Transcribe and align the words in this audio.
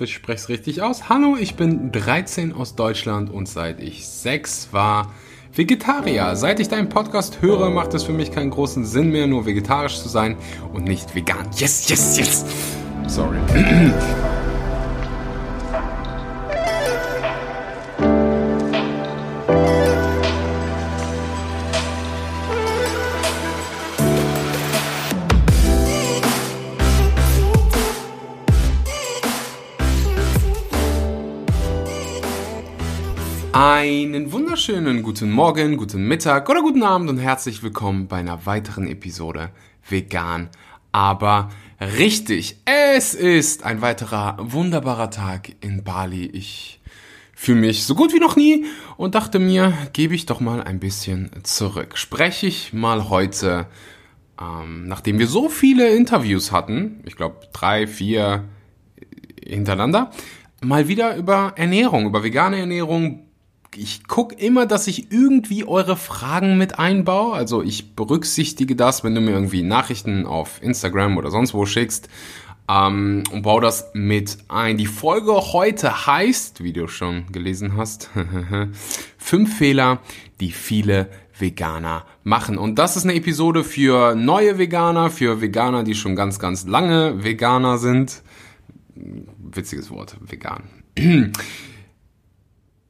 Ich 0.00 0.12
spreche 0.12 0.38
es 0.38 0.48
richtig 0.48 0.82
aus. 0.82 1.08
Hallo, 1.08 1.36
ich 1.38 1.54
bin 1.54 1.92
13 1.92 2.52
aus 2.52 2.74
Deutschland 2.74 3.30
und 3.30 3.48
seit 3.48 3.80
ich 3.80 4.08
6 4.08 4.72
war 4.72 5.14
Vegetarier. 5.52 6.34
Seit 6.34 6.58
ich 6.58 6.66
deinen 6.66 6.88
Podcast 6.88 7.42
höre, 7.42 7.70
macht 7.70 7.94
es 7.94 8.02
für 8.02 8.12
mich 8.12 8.32
keinen 8.32 8.50
großen 8.50 8.84
Sinn 8.84 9.10
mehr, 9.10 9.28
nur 9.28 9.46
vegetarisch 9.46 10.00
zu 10.00 10.08
sein 10.08 10.36
und 10.72 10.82
nicht 10.82 11.14
vegan. 11.14 11.48
Yes, 11.56 11.88
yes, 11.88 12.18
yes. 12.18 12.44
Sorry. 13.06 13.38
wunderschönen 34.84 35.02
guten 35.02 35.30
Morgen, 35.30 35.76
guten 35.78 36.06
Mittag 36.08 36.50
oder 36.50 36.60
guten 36.60 36.82
Abend 36.82 37.08
und 37.08 37.16
herzlich 37.16 37.62
willkommen 37.62 38.06
bei 38.06 38.18
einer 38.18 38.44
weiteren 38.44 38.86
Episode 38.86 39.48
Vegan, 39.88 40.50
aber 40.92 41.48
richtig. 41.80 42.58
Es 42.66 43.14
ist 43.14 43.64
ein 43.64 43.80
weiterer 43.80 44.36
wunderbarer 44.38 45.08
Tag 45.08 45.52
in 45.62 45.84
Bali. 45.84 46.26
Ich 46.26 46.80
fühle 47.34 47.62
mich 47.62 47.84
so 47.84 47.94
gut 47.94 48.12
wie 48.12 48.18
noch 48.18 48.36
nie 48.36 48.66
und 48.98 49.14
dachte 49.14 49.38
mir, 49.38 49.72
gebe 49.94 50.14
ich 50.14 50.26
doch 50.26 50.40
mal 50.40 50.62
ein 50.62 50.80
bisschen 50.80 51.30
zurück. 51.44 51.96
Spreche 51.96 52.46
ich 52.46 52.74
mal 52.74 53.08
heute, 53.08 53.66
ähm, 54.38 54.86
nachdem 54.86 55.18
wir 55.18 55.28
so 55.28 55.48
viele 55.48 55.96
Interviews 55.96 56.52
hatten, 56.52 57.00
ich 57.06 57.16
glaube 57.16 57.48
drei, 57.54 57.86
vier 57.86 58.44
hintereinander, 59.42 60.10
mal 60.60 60.88
wieder 60.88 61.16
über 61.16 61.54
Ernährung, 61.56 62.04
über 62.04 62.22
vegane 62.22 62.58
Ernährung, 62.58 63.24
ich 63.76 64.06
gucke 64.06 64.34
immer, 64.34 64.66
dass 64.66 64.86
ich 64.86 65.10
irgendwie 65.12 65.64
eure 65.64 65.96
Fragen 65.96 66.58
mit 66.58 66.78
einbaue. 66.78 67.34
Also 67.34 67.62
ich 67.62 67.94
berücksichtige 67.94 68.76
das, 68.76 69.04
wenn 69.04 69.14
du 69.14 69.20
mir 69.20 69.32
irgendwie 69.32 69.62
Nachrichten 69.62 70.26
auf 70.26 70.62
Instagram 70.62 71.16
oder 71.16 71.30
sonst 71.30 71.54
wo 71.54 71.66
schickst 71.66 72.08
ähm, 72.68 73.24
und 73.30 73.42
baue 73.42 73.60
das 73.60 73.90
mit 73.94 74.38
ein. 74.48 74.76
Die 74.76 74.86
Folge 74.86 75.32
heute 75.32 76.06
heißt, 76.06 76.62
wie 76.62 76.72
du 76.72 76.88
schon 76.88 77.30
gelesen 77.32 77.76
hast, 77.76 78.10
fünf 79.18 79.56
Fehler, 79.56 80.00
die 80.40 80.50
viele 80.50 81.08
Veganer 81.38 82.04
machen. 82.22 82.58
Und 82.58 82.78
das 82.78 82.96
ist 82.96 83.04
eine 83.04 83.14
Episode 83.14 83.64
für 83.64 84.14
neue 84.14 84.58
Veganer, 84.58 85.10
für 85.10 85.40
Veganer, 85.40 85.82
die 85.82 85.94
schon 85.94 86.16
ganz, 86.16 86.38
ganz 86.38 86.66
lange 86.66 87.24
Veganer 87.24 87.78
sind. 87.78 88.22
Witziges 88.94 89.90
Wort, 89.90 90.16
vegan. 90.20 90.62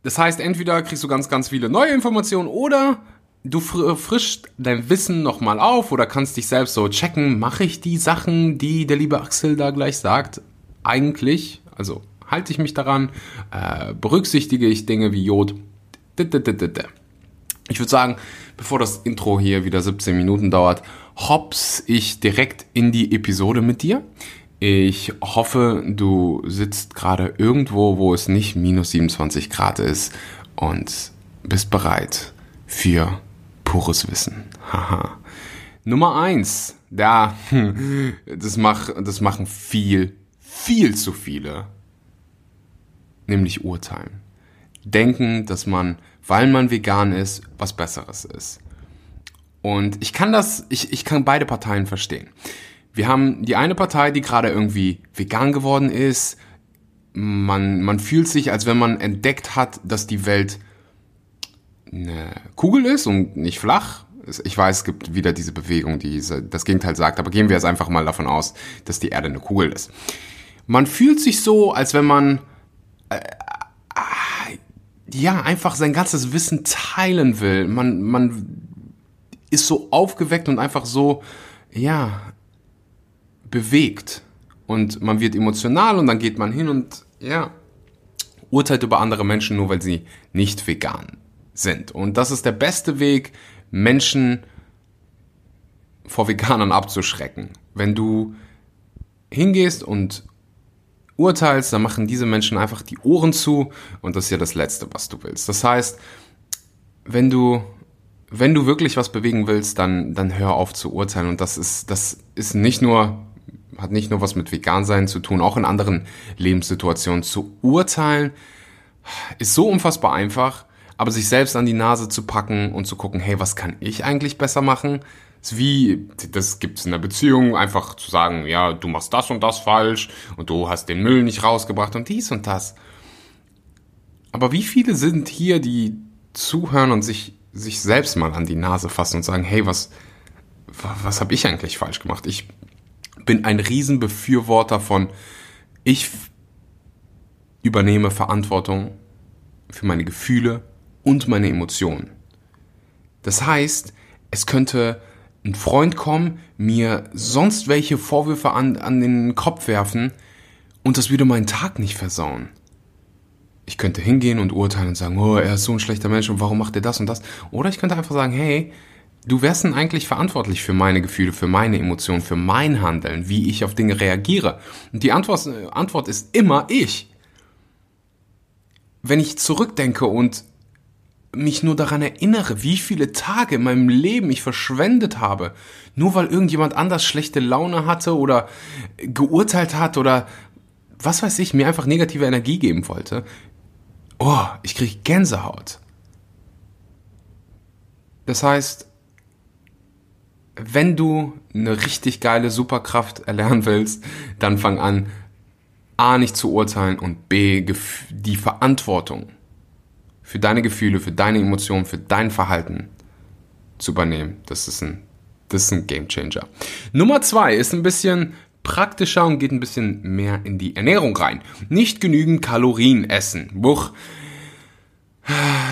Das 0.04 0.18
heißt, 0.18 0.38
entweder 0.38 0.82
kriegst 0.82 1.02
du 1.02 1.08
ganz, 1.08 1.28
ganz 1.28 1.48
viele 1.48 1.68
neue 1.68 1.92
Informationen 1.92 2.48
oder 2.48 2.98
du 3.42 3.60
frischst 3.60 4.48
dein 4.58 4.88
Wissen 4.88 5.22
nochmal 5.22 5.58
auf 5.58 5.92
oder 5.92 6.06
kannst 6.06 6.36
dich 6.36 6.46
selbst 6.46 6.74
so 6.74 6.88
checken, 6.88 7.38
mache 7.38 7.64
ich 7.64 7.80
die 7.80 7.96
Sachen, 7.96 8.58
die 8.58 8.86
der 8.86 8.98
liebe 8.98 9.20
Axel 9.20 9.56
da 9.56 9.70
gleich 9.70 9.98
sagt, 9.98 10.42
eigentlich, 10.82 11.62
also 11.74 12.02
halte 12.26 12.52
ich 12.52 12.58
mich 12.58 12.74
daran, 12.74 13.10
äh, 13.50 13.94
berücksichtige 13.94 14.66
ich 14.66 14.86
Dinge 14.86 15.12
wie 15.12 15.24
Jod. 15.24 15.54
Ich 17.68 17.78
würde 17.78 17.90
sagen, 17.90 18.16
bevor 18.58 18.78
das 18.78 18.98
Intro 18.98 19.40
hier 19.40 19.64
wieder 19.64 19.80
17 19.80 20.16
Minuten 20.16 20.50
dauert, 20.50 20.82
hops 21.16 21.82
ich 21.86 22.20
direkt 22.20 22.66
in 22.74 22.92
die 22.92 23.14
Episode 23.14 23.62
mit 23.62 23.82
dir. 23.82 24.02
Ich 24.66 25.12
hoffe, 25.20 25.84
du 25.86 26.42
sitzt 26.46 26.94
gerade 26.94 27.34
irgendwo, 27.36 27.98
wo 27.98 28.14
es 28.14 28.28
nicht 28.28 28.56
minus 28.56 28.92
27 28.92 29.50
Grad 29.50 29.78
ist 29.78 30.14
und 30.56 31.12
bist 31.42 31.68
bereit 31.68 32.32
für 32.66 33.20
pures 33.64 34.10
Wissen. 34.10 34.44
Haha. 34.72 35.18
Nummer 35.84 36.16
eins, 36.18 36.76
da, 36.88 37.36
das, 38.26 38.56
mach, 38.56 38.88
das 39.02 39.20
machen 39.20 39.44
viel, 39.44 40.16
viel 40.40 40.94
zu 40.94 41.12
viele, 41.12 41.66
nämlich 43.26 43.66
urteilen. 43.66 44.22
Denken, 44.82 45.44
dass 45.44 45.66
man, 45.66 45.98
weil 46.26 46.46
man 46.46 46.70
vegan 46.70 47.12
ist, 47.12 47.42
was 47.58 47.74
Besseres 47.74 48.24
ist. 48.24 48.60
Und 49.60 49.98
ich 50.00 50.14
kann 50.14 50.32
das, 50.32 50.64
ich, 50.70 50.90
ich 50.90 51.04
kann 51.04 51.26
beide 51.26 51.44
Parteien 51.44 51.84
verstehen. 51.84 52.30
Wir 52.94 53.08
haben 53.08 53.44
die 53.44 53.56
eine 53.56 53.74
Partei, 53.74 54.12
die 54.12 54.20
gerade 54.20 54.48
irgendwie 54.48 55.00
vegan 55.12 55.52
geworden 55.52 55.90
ist. 55.90 56.38
Man, 57.12 57.82
man 57.82 57.98
fühlt 57.98 58.28
sich, 58.28 58.52
als 58.52 58.66
wenn 58.66 58.78
man 58.78 59.00
entdeckt 59.00 59.56
hat, 59.56 59.80
dass 59.82 60.06
die 60.06 60.26
Welt 60.26 60.60
eine 61.92 62.32
Kugel 62.54 62.86
ist 62.86 63.06
und 63.06 63.36
nicht 63.36 63.58
flach. 63.58 64.04
Ich 64.44 64.56
weiß, 64.56 64.78
es 64.78 64.84
gibt 64.84 65.14
wieder 65.14 65.32
diese 65.32 65.52
Bewegung, 65.52 65.98
die 65.98 66.22
das 66.48 66.64
Gegenteil 66.64 66.96
sagt, 66.96 67.18
aber 67.18 67.30
gehen 67.30 67.48
wir 67.48 67.56
jetzt 67.56 67.66
einfach 67.66 67.88
mal 67.88 68.04
davon 68.04 68.26
aus, 68.26 68.54
dass 68.84 69.00
die 69.00 69.08
Erde 69.08 69.28
eine 69.28 69.40
Kugel 69.40 69.72
ist. 69.72 69.90
Man 70.66 70.86
fühlt 70.86 71.20
sich 71.20 71.42
so, 71.42 71.72
als 71.72 71.92
wenn 71.94 72.06
man 72.06 72.40
äh, 73.10 73.20
ja 75.12 75.42
einfach 75.42 75.74
sein 75.74 75.92
ganzes 75.92 76.32
Wissen 76.32 76.64
teilen 76.64 77.40
will. 77.40 77.68
Man, 77.68 78.02
man 78.02 78.68
ist 79.50 79.66
so 79.66 79.88
aufgeweckt 79.90 80.48
und 80.48 80.58
einfach 80.58 80.86
so, 80.86 81.22
ja, 81.72 82.20
bewegt 83.50 84.22
und 84.66 85.02
man 85.02 85.20
wird 85.20 85.34
emotional 85.34 85.98
und 85.98 86.06
dann 86.06 86.18
geht 86.18 86.38
man 86.38 86.52
hin 86.52 86.68
und 86.68 87.04
ja, 87.20 87.50
urteilt 88.50 88.82
über 88.82 89.00
andere 89.00 89.24
Menschen 89.24 89.56
nur, 89.56 89.68
weil 89.68 89.82
sie 89.82 90.06
nicht 90.32 90.66
vegan 90.66 91.18
sind. 91.54 91.92
Und 91.92 92.16
das 92.16 92.30
ist 92.30 92.44
der 92.44 92.52
beste 92.52 92.98
Weg, 93.00 93.32
Menschen 93.70 94.44
vor 96.06 96.28
Veganern 96.28 96.72
abzuschrecken. 96.72 97.50
Wenn 97.74 97.94
du 97.94 98.34
hingehst 99.30 99.82
und 99.82 100.24
urteilst, 101.16 101.72
dann 101.72 101.82
machen 101.82 102.06
diese 102.06 102.26
Menschen 102.26 102.58
einfach 102.58 102.82
die 102.82 102.98
Ohren 102.98 103.32
zu 103.32 103.72
und 104.00 104.16
das 104.16 104.26
ist 104.26 104.30
ja 104.30 104.36
das 104.36 104.54
Letzte, 104.54 104.88
was 104.92 105.08
du 105.08 105.22
willst. 105.22 105.48
Das 105.48 105.64
heißt, 105.64 105.98
wenn 107.04 107.30
du 107.30 107.62
wenn 108.30 108.52
du 108.52 108.66
wirklich 108.66 108.96
was 108.96 109.12
bewegen 109.12 109.46
willst, 109.46 109.78
dann 109.78 110.14
dann 110.14 110.36
hör 110.36 110.54
auf 110.54 110.72
zu 110.72 110.92
urteilen 110.92 111.28
und 111.28 111.40
das 111.40 111.56
ist 111.56 111.90
das 111.90 112.18
ist 112.34 112.54
nicht 112.54 112.82
nur 112.82 113.24
hat 113.78 113.92
nicht 113.92 114.10
nur 114.10 114.20
was 114.20 114.34
mit 114.34 114.52
Vegansein 114.52 115.08
zu 115.08 115.20
tun, 115.20 115.40
auch 115.40 115.56
in 115.56 115.64
anderen 115.64 116.06
Lebenssituationen. 116.36 117.22
Zu 117.22 117.56
urteilen 117.62 118.32
ist 119.38 119.54
so 119.54 119.68
unfassbar 119.68 120.12
einfach, 120.12 120.64
aber 120.96 121.10
sich 121.10 121.28
selbst 121.28 121.56
an 121.56 121.66
die 121.66 121.72
Nase 121.72 122.08
zu 122.08 122.26
packen 122.26 122.72
und 122.72 122.86
zu 122.86 122.96
gucken, 122.96 123.20
hey, 123.20 123.38
was 123.40 123.56
kann 123.56 123.76
ich 123.80 124.04
eigentlich 124.04 124.38
besser 124.38 124.62
machen? 124.62 125.00
Ist 125.42 125.58
wie, 125.58 126.08
das 126.30 126.58
gibt 126.58 126.78
es 126.78 126.86
in 126.86 126.92
der 126.92 126.98
Beziehung, 126.98 127.56
einfach 127.56 127.94
zu 127.94 128.10
sagen, 128.10 128.46
ja, 128.46 128.72
du 128.72 128.88
machst 128.88 129.12
das 129.12 129.30
und 129.30 129.42
das 129.42 129.58
falsch 129.58 130.08
und 130.36 130.48
du 130.48 130.68
hast 130.68 130.88
den 130.88 131.02
Müll 131.02 131.22
nicht 131.22 131.42
rausgebracht 131.42 131.96
und 131.96 132.08
dies 132.08 132.30
und 132.30 132.46
das. 132.46 132.74
Aber 134.32 134.52
wie 134.52 134.62
viele 134.62 134.94
sind 134.94 135.28
hier, 135.28 135.60
die 135.60 135.96
zuhören 136.32 136.92
und 136.92 137.02
sich, 137.02 137.34
sich 137.52 137.80
selbst 137.80 138.16
mal 138.16 138.32
an 138.32 138.46
die 138.46 138.56
Nase 138.56 138.88
fassen 138.88 139.18
und 139.18 139.22
sagen, 139.22 139.44
hey, 139.44 139.66
was, 139.66 139.90
was 141.02 141.20
habe 141.20 141.34
ich 141.34 141.46
eigentlich 141.46 141.78
falsch 141.78 142.00
gemacht? 142.00 142.26
Ich 142.26 142.48
bin 143.24 143.44
ein 143.44 143.60
Riesenbefürworter 143.60 144.80
von, 144.80 145.08
ich 145.82 146.10
übernehme 147.62 148.10
Verantwortung 148.10 148.92
für 149.70 149.86
meine 149.86 150.04
Gefühle 150.04 150.62
und 151.02 151.28
meine 151.28 151.48
Emotionen. 151.48 152.10
Das 153.22 153.46
heißt, 153.46 153.92
es 154.30 154.46
könnte 154.46 155.00
ein 155.44 155.54
Freund 155.54 155.96
kommen, 155.96 156.40
mir 156.56 157.04
sonst 157.12 157.68
welche 157.68 157.98
Vorwürfe 157.98 158.52
an, 158.52 158.76
an 158.76 159.00
den 159.00 159.34
Kopf 159.34 159.68
werfen 159.68 160.12
und 160.82 160.98
das 160.98 161.10
würde 161.10 161.24
meinen 161.24 161.46
Tag 161.46 161.78
nicht 161.78 161.96
versauen. 161.96 162.48
Ich 163.66 163.78
könnte 163.78 164.02
hingehen 164.02 164.38
und 164.38 164.52
urteilen 164.52 164.88
und 164.88 164.96
sagen, 164.96 165.18
oh, 165.18 165.36
er 165.36 165.54
ist 165.54 165.64
so 165.64 165.72
ein 165.72 165.80
schlechter 165.80 166.10
Mensch 166.10 166.28
und 166.28 166.40
warum 166.40 166.58
macht 166.58 166.76
er 166.76 166.82
das 166.82 167.00
und 167.00 167.06
das? 167.06 167.22
Oder 167.50 167.70
ich 167.70 167.78
könnte 167.78 167.96
einfach 167.96 168.14
sagen, 168.14 168.32
hey, 168.32 168.72
du 169.26 169.42
wärst 169.42 169.64
denn 169.64 169.74
eigentlich 169.74 170.06
verantwortlich 170.06 170.62
für 170.62 170.72
meine 170.72 171.00
Gefühle, 171.02 171.32
für 171.32 171.46
meine 171.46 171.78
Emotionen, 171.78 172.20
für 172.20 172.36
mein 172.36 172.82
Handeln, 172.82 173.28
wie 173.28 173.48
ich 173.48 173.64
auf 173.64 173.74
Dinge 173.74 174.00
reagiere? 174.00 174.58
Und 174.92 175.02
die 175.02 175.12
Antwort, 175.12 175.48
Antwort 175.72 176.08
ist 176.08 176.36
immer 176.36 176.66
ich. 176.68 177.10
Wenn 179.02 179.20
ich 179.20 179.38
zurückdenke 179.38 180.06
und 180.06 180.44
mich 181.36 181.62
nur 181.62 181.76
daran 181.76 182.02
erinnere, 182.02 182.62
wie 182.62 182.76
viele 182.76 183.12
Tage 183.12 183.56
in 183.56 183.64
meinem 183.64 183.88
Leben 183.88 184.30
ich 184.30 184.42
verschwendet 184.42 185.18
habe, 185.18 185.52
nur 185.94 186.14
weil 186.14 186.26
irgendjemand 186.26 186.74
anders 186.74 187.04
schlechte 187.04 187.40
Laune 187.40 187.86
hatte 187.86 188.16
oder 188.16 188.48
geurteilt 188.98 189.74
hat 189.74 189.96
oder 189.96 190.26
was 190.98 191.22
weiß 191.22 191.38
ich, 191.40 191.54
mir 191.54 191.66
einfach 191.66 191.86
negative 191.86 192.24
Energie 192.24 192.58
geben 192.58 192.88
wollte, 192.88 193.24
oh, 194.18 194.46
ich 194.62 194.74
kriege 194.74 194.96
Gänsehaut. 195.02 195.80
Das 198.26 198.42
heißt, 198.42 198.88
wenn 200.56 200.96
du 200.96 201.34
eine 201.52 201.84
richtig 201.84 202.20
geile 202.20 202.50
Superkraft 202.50 203.20
erlernen 203.20 203.64
willst, 203.66 204.04
dann 204.38 204.58
fang 204.58 204.78
an, 204.78 205.06
A 205.96 206.18
nicht 206.18 206.36
zu 206.36 206.52
urteilen 206.52 206.98
und 206.98 207.28
B 207.28 207.64
die 208.10 208.36
Verantwortung 208.36 209.28
für 210.22 210.38
deine 210.38 210.62
Gefühle, 210.62 210.98
für 210.98 211.12
deine 211.12 211.38
Emotionen, 211.38 211.84
für 211.84 211.98
dein 211.98 212.30
Verhalten 212.30 212.88
zu 213.78 213.92
übernehmen. 213.92 214.38
Das 214.46 214.66
ist 214.66 214.82
ein, 214.82 215.02
das 215.48 215.64
ist 215.64 215.72
ein 215.72 215.86
Game 215.86 216.08
Changer. 216.08 216.48
Nummer 216.92 217.20
zwei 217.20 217.54
ist 217.54 217.72
ein 217.72 217.82
bisschen 217.82 218.34
praktischer 218.64 219.26
und 219.26 219.38
geht 219.38 219.52
ein 219.52 219.60
bisschen 219.60 220.02
mehr 220.02 220.40
in 220.42 220.58
die 220.58 220.74
Ernährung 220.74 221.16
rein. 221.16 221.42
Nicht 221.68 222.00
genügend 222.00 222.42
Kalorien 222.42 223.08
essen. 223.08 223.50
Buch. 223.54 223.92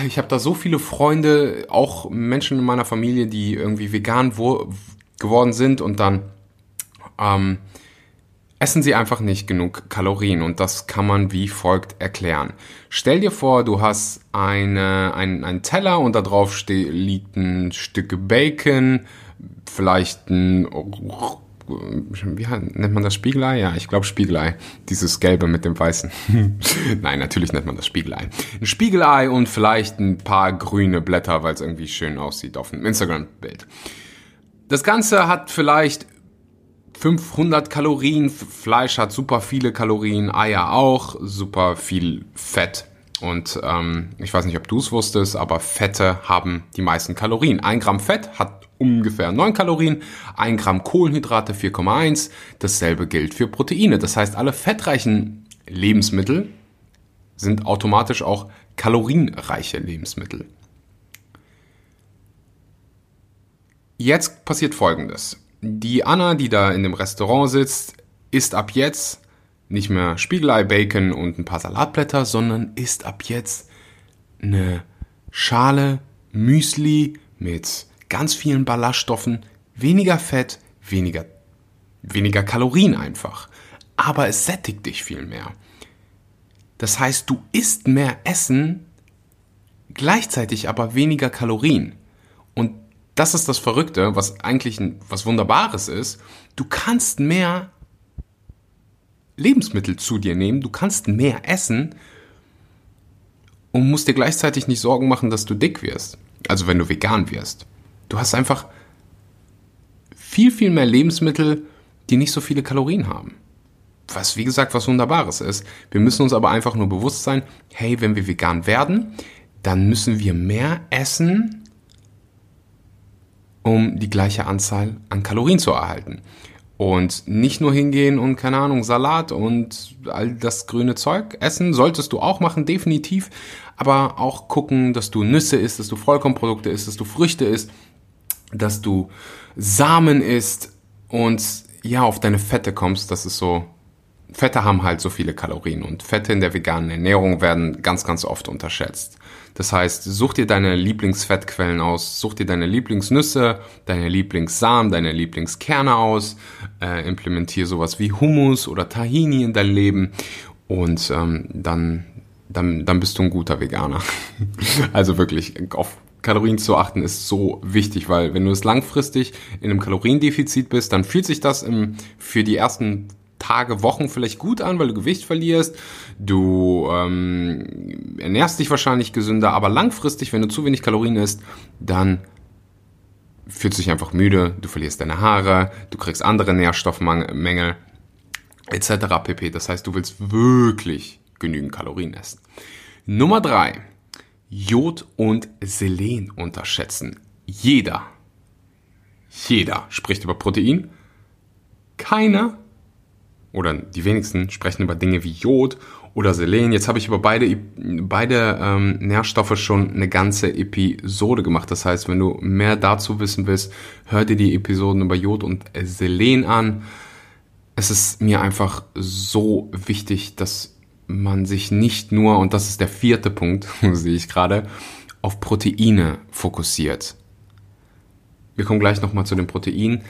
Ich 0.05 0.17
habe 0.17 0.27
da 0.27 0.39
so 0.39 0.53
viele 0.53 0.79
Freunde, 0.79 1.65
auch 1.69 2.09
Menschen 2.09 2.59
in 2.59 2.65
meiner 2.65 2.85
Familie, 2.85 3.27
die 3.27 3.53
irgendwie 3.53 3.91
vegan 3.91 4.31
geworden 5.19 5.53
sind 5.53 5.81
und 5.81 5.99
dann 5.99 6.23
ähm, 7.19 7.59
essen 8.59 8.81
sie 8.81 8.95
einfach 8.95 9.19
nicht 9.19 9.45
genug 9.45 9.89
Kalorien 9.89 10.41
und 10.41 10.59
das 10.59 10.87
kann 10.87 11.05
man 11.05 11.31
wie 11.31 11.47
folgt 11.47 12.01
erklären. 12.01 12.53
Stell 12.89 13.19
dir 13.19 13.31
vor, 13.31 13.63
du 13.63 13.81
hast 13.81 14.21
eine, 14.31 15.13
ein, 15.15 15.43
einen 15.43 15.61
Teller 15.63 15.99
und 15.99 16.15
da 16.15 16.21
drauf 16.21 16.63
liegt 16.67 17.35
ein 17.35 17.71
Stück 17.71 18.27
Bacon, 18.27 19.05
vielleicht 19.69 20.29
ein 20.29 20.65
wie 21.79 22.45
nennt 22.45 22.93
man 22.93 23.03
das 23.03 23.13
Spiegelei? 23.13 23.59
Ja, 23.59 23.73
ich 23.75 23.87
glaube 23.87 24.05
Spiegelei. 24.05 24.55
Dieses 24.89 25.19
gelbe 25.19 25.47
mit 25.47 25.65
dem 25.65 25.77
weißen. 25.77 26.11
Nein, 27.01 27.19
natürlich 27.19 27.53
nennt 27.53 27.65
man 27.65 27.75
das 27.75 27.85
Spiegelei. 27.85 28.29
Ein 28.59 28.65
Spiegelei 28.65 29.29
und 29.29 29.47
vielleicht 29.47 29.99
ein 29.99 30.17
paar 30.17 30.53
grüne 30.53 31.01
Blätter, 31.01 31.43
weil 31.43 31.53
es 31.53 31.61
irgendwie 31.61 31.87
schön 31.87 32.17
aussieht 32.17 32.57
auf 32.57 32.73
einem 32.73 32.85
Instagram-Bild. 32.85 33.67
Das 34.67 34.83
Ganze 34.83 35.27
hat 35.27 35.51
vielleicht 35.51 36.07
500 36.97 37.69
Kalorien. 37.69 38.29
Fleisch 38.29 38.97
hat 38.97 39.11
super 39.11 39.41
viele 39.41 39.73
Kalorien, 39.73 40.33
Eier 40.33 40.71
auch, 40.71 41.17
super 41.21 41.75
viel 41.75 42.25
Fett. 42.33 42.85
Und 43.21 43.59
ähm, 43.63 44.09
ich 44.17 44.33
weiß 44.33 44.45
nicht, 44.45 44.57
ob 44.57 44.67
du 44.67 44.79
es 44.79 44.91
wusstest, 44.91 45.35
aber 45.35 45.59
Fette 45.59 46.19
haben 46.27 46.63
die 46.75 46.81
meisten 46.81 47.15
Kalorien. 47.15 47.61
Ein 47.61 47.79
Gramm 47.79 47.99
Fett 47.99 48.37
hat 48.37 48.62
ungefähr 48.83 49.31
9 49.31 49.53
Kalorien, 49.53 50.01
ein 50.35 50.57
Gramm 50.57 50.83
Kohlenhydrate 50.83 51.53
4,1. 51.53 52.29
Dasselbe 52.59 53.07
gilt 53.07 53.33
für 53.33 53.47
Proteine. 53.47 53.97
Das 53.97 54.17
heißt, 54.17 54.35
alle 54.35 54.51
fettreichen 54.51 55.45
Lebensmittel 55.67 56.49
sind 57.37 57.65
automatisch 57.65 58.21
auch 58.21 58.49
kalorienreiche 58.75 59.77
Lebensmittel. 59.77 60.45
Jetzt 63.97 64.43
passiert 64.43 64.75
Folgendes. 64.75 65.39
Die 65.61 66.05
Anna, 66.05 66.35
die 66.35 66.49
da 66.49 66.71
in 66.71 66.83
dem 66.83 66.93
Restaurant 66.93 67.49
sitzt, 67.49 67.93
isst 68.31 68.53
ab 68.53 68.71
jetzt 68.71 69.21
nicht 69.69 69.89
mehr 69.89 70.17
Spiegelei, 70.17 70.63
Bacon 70.65 71.13
und 71.13 71.39
ein 71.39 71.45
paar 71.45 71.59
Salatblätter, 71.59 72.25
sondern 72.25 72.73
isst 72.75 73.05
ab 73.05 73.23
jetzt 73.23 73.69
eine 74.41 74.83
Schale 75.31 75.99
Müsli 76.31 77.13
mit 77.39 77.85
ganz 78.13 78.35
vielen 78.35 78.63
Ballaststoffen, 78.63 79.43
weniger 79.73 80.19
Fett, 80.19 80.59
weniger, 80.87 81.25
weniger 82.03 82.43
Kalorien 82.43 82.93
einfach. 82.93 83.49
Aber 83.97 84.27
es 84.27 84.45
sättigt 84.45 84.85
dich 84.85 85.03
viel 85.03 85.25
mehr. 85.25 85.51
Das 86.77 86.99
heißt, 86.99 87.27
du 87.27 87.41
isst 87.53 87.87
mehr 87.87 88.19
Essen, 88.23 88.85
gleichzeitig 89.95 90.69
aber 90.69 90.93
weniger 90.93 91.31
Kalorien. 91.31 91.95
Und 92.53 92.75
das 93.15 93.33
ist 93.33 93.49
das 93.49 93.57
Verrückte, 93.57 94.15
was 94.15 94.39
eigentlich 94.41 94.79
ein, 94.79 94.99
was 95.09 95.25
Wunderbares 95.25 95.87
ist. 95.87 96.21
Du 96.55 96.65
kannst 96.65 97.19
mehr 97.19 97.71
Lebensmittel 99.37 99.95
zu 99.95 100.19
dir 100.19 100.35
nehmen, 100.35 100.61
du 100.61 100.69
kannst 100.69 101.07
mehr 101.07 101.49
essen 101.49 101.95
und 103.71 103.89
musst 103.89 104.07
dir 104.07 104.13
gleichzeitig 104.13 104.67
nicht 104.67 104.81
Sorgen 104.81 105.07
machen, 105.07 105.31
dass 105.31 105.45
du 105.45 105.55
dick 105.55 105.81
wirst. 105.81 106.19
Also 106.47 106.67
wenn 106.67 106.77
du 106.77 106.89
vegan 106.89 107.31
wirst. 107.31 107.65
Du 108.13 108.19
hast 108.19 108.35
einfach 108.35 108.67
viel, 110.15 110.51
viel 110.51 110.69
mehr 110.69 110.85
Lebensmittel, 110.85 111.63
die 112.11 112.17
nicht 112.17 112.31
so 112.31 112.41
viele 112.41 112.61
Kalorien 112.61 113.07
haben. 113.07 113.37
Was, 114.07 114.37
wie 114.37 114.43
gesagt, 114.43 114.75
was 114.75 114.87
Wunderbares 114.87 115.41
ist. 115.41 115.65
Wir 115.89 115.99
müssen 115.99 116.21
uns 116.21 116.31
aber 116.31 116.51
einfach 116.51 116.75
nur 116.75 116.87
bewusst 116.87 117.23
sein, 117.23 117.41
hey, 117.73 118.01
wenn 118.01 118.15
wir 118.15 118.27
vegan 118.27 118.67
werden, 118.67 119.15
dann 119.63 119.89
müssen 119.89 120.19
wir 120.19 120.35
mehr 120.35 120.81
essen, 120.91 121.63
um 123.63 123.97
die 123.97 124.11
gleiche 124.11 124.45
Anzahl 124.45 124.97
an 125.09 125.23
Kalorien 125.23 125.57
zu 125.57 125.71
erhalten. 125.71 126.21
Und 126.77 127.23
nicht 127.25 127.61
nur 127.61 127.73
hingehen 127.73 128.19
und, 128.19 128.35
keine 128.35 128.57
Ahnung, 128.57 128.83
Salat 128.83 129.31
und 129.31 129.95
all 130.07 130.35
das 130.35 130.67
grüne 130.67 130.93
Zeug 130.93 131.37
essen, 131.39 131.73
solltest 131.73 132.13
du 132.13 132.19
auch 132.19 132.39
machen, 132.39 132.67
definitiv. 132.67 133.31
Aber 133.75 134.19
auch 134.19 134.47
gucken, 134.49 134.93
dass 134.93 135.09
du 135.09 135.23
Nüsse 135.23 135.57
isst, 135.57 135.79
dass 135.79 135.87
du 135.87 135.95
Vollkornprodukte 135.95 136.69
isst, 136.69 136.87
dass 136.87 136.95
du 136.95 137.05
Früchte 137.05 137.45
isst, 137.45 137.71
dass 138.53 138.81
du 138.81 139.09
Samen 139.55 140.21
isst 140.21 140.71
und 141.09 141.43
ja, 141.83 142.03
auf 142.03 142.19
deine 142.19 142.39
Fette 142.39 142.73
kommst. 142.73 143.11
Das 143.11 143.25
ist 143.25 143.37
so, 143.37 143.65
Fette 144.31 144.63
haben 144.63 144.83
halt 144.83 145.01
so 145.01 145.09
viele 145.09 145.33
Kalorien 145.33 145.83
und 145.83 146.03
Fette 146.03 146.33
in 146.33 146.41
der 146.41 146.53
veganen 146.53 146.89
Ernährung 146.89 147.41
werden 147.41 147.81
ganz, 147.81 148.03
ganz 148.03 148.25
oft 148.25 148.47
unterschätzt. 148.47 149.17
Das 149.55 149.71
heißt, 149.71 150.03
such 150.03 150.33
dir 150.33 150.47
deine 150.47 150.75
Lieblingsfettquellen 150.75 151.79
aus, 151.79 152.19
such 152.19 152.33
dir 152.33 152.45
deine 152.45 152.65
Lieblingsnüsse, 152.65 153.59
deine 153.85 154.09
Lieblingssamen, 154.09 154.91
deine 154.91 155.11
Lieblingskerne 155.11 155.95
aus, 155.95 156.37
äh, 156.81 157.07
implementier 157.07 157.67
sowas 157.67 157.99
wie 157.99 158.11
Hummus 158.11 158.67
oder 158.67 158.89
Tahini 158.89 159.43
in 159.43 159.53
dein 159.53 159.67
Leben 159.67 160.11
und 160.67 161.11
ähm, 161.11 161.49
dann, 161.53 162.05
dann, 162.49 162.85
dann 162.85 162.99
bist 162.99 163.19
du 163.19 163.23
ein 163.23 163.29
guter 163.29 163.59
Veganer. 163.59 164.01
also 164.93 165.19
wirklich, 165.19 165.53
auf 165.75 165.97
Kalorien 166.23 166.57
zu 166.57 166.75
achten 166.75 167.03
ist 167.03 167.27
so 167.27 167.61
wichtig, 167.63 168.09
weil 168.09 168.33
wenn 168.33 168.45
du 168.45 168.51
es 168.51 168.63
langfristig 168.63 169.33
in 169.61 169.69
einem 169.69 169.79
Kaloriendefizit 169.79 170.69
bist, 170.69 170.91
dann 170.91 171.03
fühlt 171.03 171.25
sich 171.25 171.39
das 171.39 171.61
im, 171.61 171.95
für 172.17 172.43
die 172.43 172.55
ersten 172.55 173.09
Tage, 173.37 173.83
Wochen 173.83 174.07
vielleicht 174.07 174.39
gut 174.39 174.61
an, 174.61 174.79
weil 174.79 174.87
du 174.87 174.93
Gewicht 174.93 175.25
verlierst. 175.25 175.75
Du 176.17 176.87
ähm, 176.89 178.15
ernährst 178.17 178.57
dich 178.59 178.69
wahrscheinlich 178.69 179.11
gesünder, 179.11 179.51
aber 179.51 179.69
langfristig, 179.69 180.31
wenn 180.31 180.41
du 180.41 180.47
zu 180.47 180.63
wenig 180.65 180.81
Kalorien 180.81 181.17
isst, 181.17 181.41
dann 181.79 182.21
fühlst 183.47 183.77
du 183.77 183.81
dich 183.81 183.91
einfach 183.91 184.13
müde, 184.13 184.55
du 184.61 184.69
verlierst 184.69 185.01
deine 185.01 185.19
Haare, 185.19 185.71
du 185.89 185.97
kriegst 185.97 186.23
andere 186.23 186.53
Nährstoffmängel 186.53 187.75
etc. 188.67 188.89
pp. 189.23 189.49
Das 189.49 189.67
heißt, 189.67 189.85
du 189.85 189.93
willst 189.93 190.31
wirklich 190.31 191.19
genügend 191.39 191.73
Kalorien 191.73 192.13
essen. 192.13 192.39
Nummer 193.05 193.41
drei: 193.41 193.81
Jod 194.55 195.07
und 195.15 195.49
Selen 195.63 196.29
unterschätzen. 196.29 197.19
Jeder, 197.47 198.03
jeder 199.47 199.87
spricht 199.89 200.23
über 200.23 200.35
Protein. 200.35 200.91
Keiner 201.97 202.59
oder 203.51 203.73
die 203.73 204.05
wenigsten 204.05 204.51
sprechen 204.51 204.83
über 204.83 204.93
Dinge 204.93 205.23
wie 205.23 205.31
Jod 205.31 205.77
oder 206.13 206.35
Selen. 206.35 206.71
Jetzt 206.71 206.87
habe 206.87 206.99
ich 206.99 207.07
über 207.07 207.17
beide, 207.17 207.55
beide 207.55 208.59
ähm, 208.61 208.99
Nährstoffe 208.99 209.57
schon 209.57 209.91
eine 209.91 210.07
ganze 210.07 210.53
Episode 210.53 211.41
gemacht. 211.41 211.71
Das 211.71 211.85
heißt, 211.85 212.07
wenn 212.07 212.19
du 212.19 212.37
mehr 212.39 212.75
dazu 212.75 213.19
wissen 213.19 213.47
willst, 213.47 213.73
hör 214.05 214.23
dir 214.23 214.35
die 214.35 214.53
Episoden 214.53 215.01
über 215.01 215.15
Jod 215.15 215.43
und 215.43 215.63
Selen 215.81 216.45
an. 216.45 216.83
Es 217.75 217.89
ist 217.89 218.21
mir 218.21 218.39
einfach 218.39 218.83
so 218.93 219.71
wichtig, 219.71 220.35
dass 220.35 220.72
man 221.07 221.45
sich 221.45 221.71
nicht 221.71 222.11
nur, 222.11 222.39
und 222.39 222.53
das 222.53 222.69
ist 222.69 222.79
der 222.79 222.87
vierte 222.87 223.29
Punkt, 223.29 223.67
sehe 223.93 224.15
ich 224.15 224.27
gerade, 224.27 224.67
auf 225.21 225.39
Proteine 225.39 226.19
fokussiert. 226.31 227.15
Wir 228.55 228.65
kommen 228.65 228.79
gleich 228.79 229.01
nochmal 229.01 229.25
zu 229.25 229.35
den 229.35 229.47
Proteinen. 229.47 230.03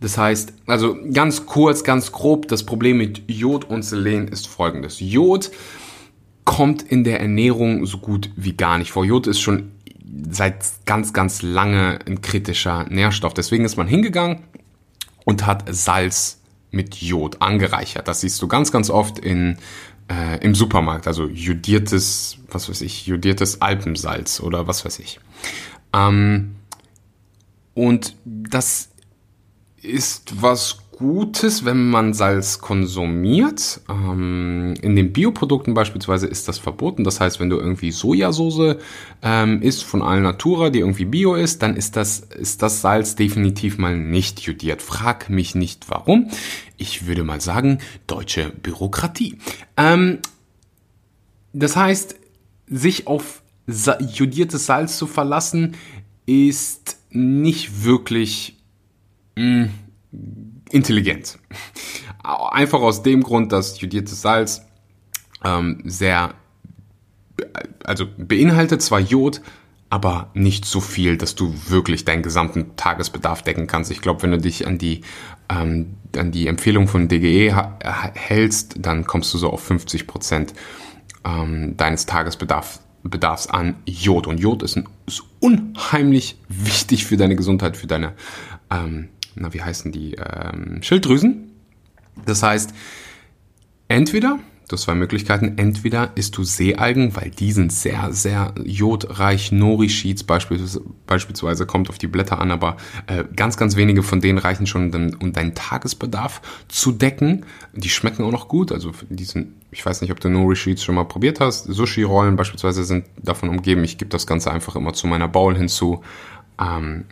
Das 0.00 0.16
heißt, 0.16 0.52
also 0.66 0.96
ganz 1.12 1.46
kurz, 1.46 1.82
ganz 1.82 2.12
grob, 2.12 2.46
das 2.48 2.64
Problem 2.64 2.98
mit 2.98 3.22
Jod 3.26 3.64
und 3.64 3.82
Selen 3.82 4.28
ist 4.28 4.46
folgendes. 4.46 5.00
Jod 5.00 5.50
kommt 6.44 6.82
in 6.82 7.02
der 7.02 7.20
Ernährung 7.20 7.84
so 7.84 7.98
gut 7.98 8.30
wie 8.36 8.52
gar 8.52 8.78
nicht 8.78 8.92
vor. 8.92 9.04
Jod 9.04 9.26
ist 9.26 9.40
schon 9.40 9.72
seit 10.30 10.64
ganz, 10.86 11.12
ganz 11.12 11.42
lange 11.42 11.98
ein 12.06 12.20
kritischer 12.20 12.84
Nährstoff. 12.88 13.34
Deswegen 13.34 13.64
ist 13.64 13.76
man 13.76 13.88
hingegangen 13.88 14.40
und 15.24 15.46
hat 15.46 15.64
Salz 15.68 16.40
mit 16.70 16.96
Jod 16.96 17.40
angereichert. 17.42 18.08
Das 18.08 18.20
siehst 18.20 18.40
du 18.40 18.48
ganz, 18.48 18.72
ganz 18.72 18.90
oft 18.90 19.18
in, 19.18 19.58
äh, 20.10 20.42
im 20.44 20.54
Supermarkt. 20.54 21.06
Also 21.06 21.26
jodiertes, 21.26 22.38
was 22.50 22.68
weiß 22.68 22.80
ich, 22.82 23.06
jodiertes 23.06 23.60
Alpensalz 23.60 24.40
oder 24.40 24.66
was 24.66 24.84
weiß 24.84 24.98
ich. 25.00 25.20
Ähm, 25.92 26.56
und 27.74 28.14
das 28.24 28.90
ist 29.80 30.42
was 30.42 30.78
Gutes, 30.98 31.64
wenn 31.64 31.90
man 31.90 32.12
Salz 32.12 32.58
konsumiert. 32.58 33.82
Ähm, 33.88 34.74
in 34.82 34.96
den 34.96 35.12
Bioprodukten 35.12 35.72
beispielsweise 35.72 36.26
ist 36.26 36.48
das 36.48 36.58
verboten. 36.58 37.04
Das 37.04 37.20
heißt, 37.20 37.38
wenn 37.38 37.50
du 37.50 37.56
irgendwie 37.56 37.92
Sojasauce 37.92 38.78
ähm, 39.22 39.62
isst 39.62 39.84
von 39.84 40.02
Alnatura, 40.02 40.70
die 40.70 40.80
irgendwie 40.80 41.04
Bio 41.04 41.36
ist, 41.36 41.62
dann 41.62 41.76
ist 41.76 41.94
das, 41.94 42.18
ist 42.18 42.62
das 42.62 42.80
Salz 42.80 43.14
definitiv 43.14 43.78
mal 43.78 43.96
nicht 43.96 44.40
jodiert. 44.40 44.82
Frag 44.82 45.30
mich 45.30 45.54
nicht 45.54 45.88
warum. 45.88 46.30
Ich 46.78 47.06
würde 47.06 47.22
mal 47.22 47.40
sagen, 47.40 47.78
deutsche 48.08 48.50
Bürokratie. 48.50 49.38
Ähm, 49.76 50.18
das 51.52 51.76
heißt, 51.76 52.16
sich 52.66 53.06
auf 53.06 53.42
jodiertes 53.68 54.66
Salz 54.66 54.98
zu 54.98 55.06
verlassen, 55.06 55.76
ist 56.26 56.96
nicht 57.10 57.84
wirklich 57.84 58.56
mh, 59.36 59.66
mm, 59.66 59.70
intelligent. 60.70 61.38
Einfach 62.22 62.80
aus 62.80 63.02
dem 63.02 63.22
Grund, 63.22 63.52
dass 63.52 63.80
jodiertes 63.80 64.20
Salz 64.20 64.62
ähm, 65.44 65.82
sehr, 65.84 66.34
also 67.84 68.06
beinhaltet 68.16 68.82
zwar 68.82 69.00
Jod, 69.00 69.40
aber 69.90 70.30
nicht 70.34 70.66
so 70.66 70.80
viel, 70.80 71.16
dass 71.16 71.34
du 71.34 71.54
wirklich 71.68 72.04
deinen 72.04 72.22
gesamten 72.22 72.76
Tagesbedarf 72.76 73.42
decken 73.42 73.66
kannst. 73.66 73.90
Ich 73.90 74.02
glaube, 74.02 74.22
wenn 74.22 74.32
du 74.32 74.38
dich 74.38 74.66
an 74.66 74.76
die, 74.76 75.00
ähm, 75.48 75.94
an 76.16 76.30
die 76.30 76.46
Empfehlung 76.46 76.88
von 76.88 77.08
DGE 77.08 77.54
hältst, 78.14 78.76
dann 78.78 79.06
kommst 79.06 79.32
du 79.32 79.38
so 79.38 79.50
auf 79.50 79.62
50 79.62 80.06
Prozent 80.06 80.52
ähm, 81.24 81.76
deines 81.76 82.04
Tagesbedarfs 82.04 82.80
Bedarfs 83.04 83.46
an 83.46 83.76
Jod. 83.86 84.26
Und 84.26 84.38
Jod 84.38 84.62
ist, 84.62 84.76
ein, 84.76 84.88
ist 85.06 85.22
unheimlich 85.40 86.36
wichtig 86.48 87.06
für 87.06 87.16
deine 87.16 87.36
Gesundheit, 87.36 87.76
für 87.76 87.86
deine 87.86 88.14
ähm, 88.70 89.08
na, 89.40 89.52
wie 89.52 89.62
heißen 89.62 89.92
die, 89.92 90.14
ähm, 90.14 90.82
Schilddrüsen. 90.82 91.52
Das 92.26 92.42
heißt, 92.42 92.74
entweder, 93.88 94.38
du 94.68 94.72
hast 94.74 94.82
zwei 94.82 94.94
Möglichkeiten, 94.94 95.56
entweder 95.56 96.10
isst 96.16 96.36
du 96.36 96.44
Seealgen, 96.44 97.16
weil 97.16 97.30
die 97.30 97.52
sind 97.52 97.72
sehr, 97.72 98.12
sehr 98.12 98.54
jodreich, 98.64 99.52
Nori-Sheets 99.52 100.24
beispielsweise, 100.24 100.82
beispielsweise 101.06 101.66
kommt 101.66 101.88
auf 101.88 101.98
die 101.98 102.06
Blätter 102.06 102.40
an, 102.40 102.50
aber 102.50 102.76
äh, 103.06 103.24
ganz, 103.34 103.56
ganz 103.56 103.76
wenige 103.76 104.02
von 104.02 104.20
denen 104.20 104.38
reichen 104.38 104.66
schon, 104.66 105.16
um 105.20 105.32
deinen 105.32 105.54
Tagesbedarf 105.54 106.42
zu 106.68 106.92
decken. 106.92 107.46
Die 107.72 107.88
schmecken 107.88 108.24
auch 108.24 108.32
noch 108.32 108.48
gut, 108.48 108.72
also 108.72 108.92
die 109.08 109.24
sind, 109.24 109.54
ich 109.70 109.84
weiß 109.84 110.00
nicht, 110.00 110.10
ob 110.10 110.20
du 110.20 110.28
Nori-Sheets 110.28 110.82
schon 110.82 110.96
mal 110.96 111.04
probiert 111.04 111.40
hast. 111.40 111.64
Sushi-Rollen 111.64 112.36
beispielsweise 112.36 112.84
sind 112.84 113.06
davon 113.22 113.48
umgeben. 113.48 113.84
Ich 113.84 113.98
gebe 113.98 114.10
das 114.10 114.26
Ganze 114.26 114.50
einfach 114.50 114.76
immer 114.76 114.92
zu 114.92 115.06
meiner 115.06 115.28
Bowl 115.28 115.56
hinzu. 115.56 116.02
Ähm, 116.60 117.04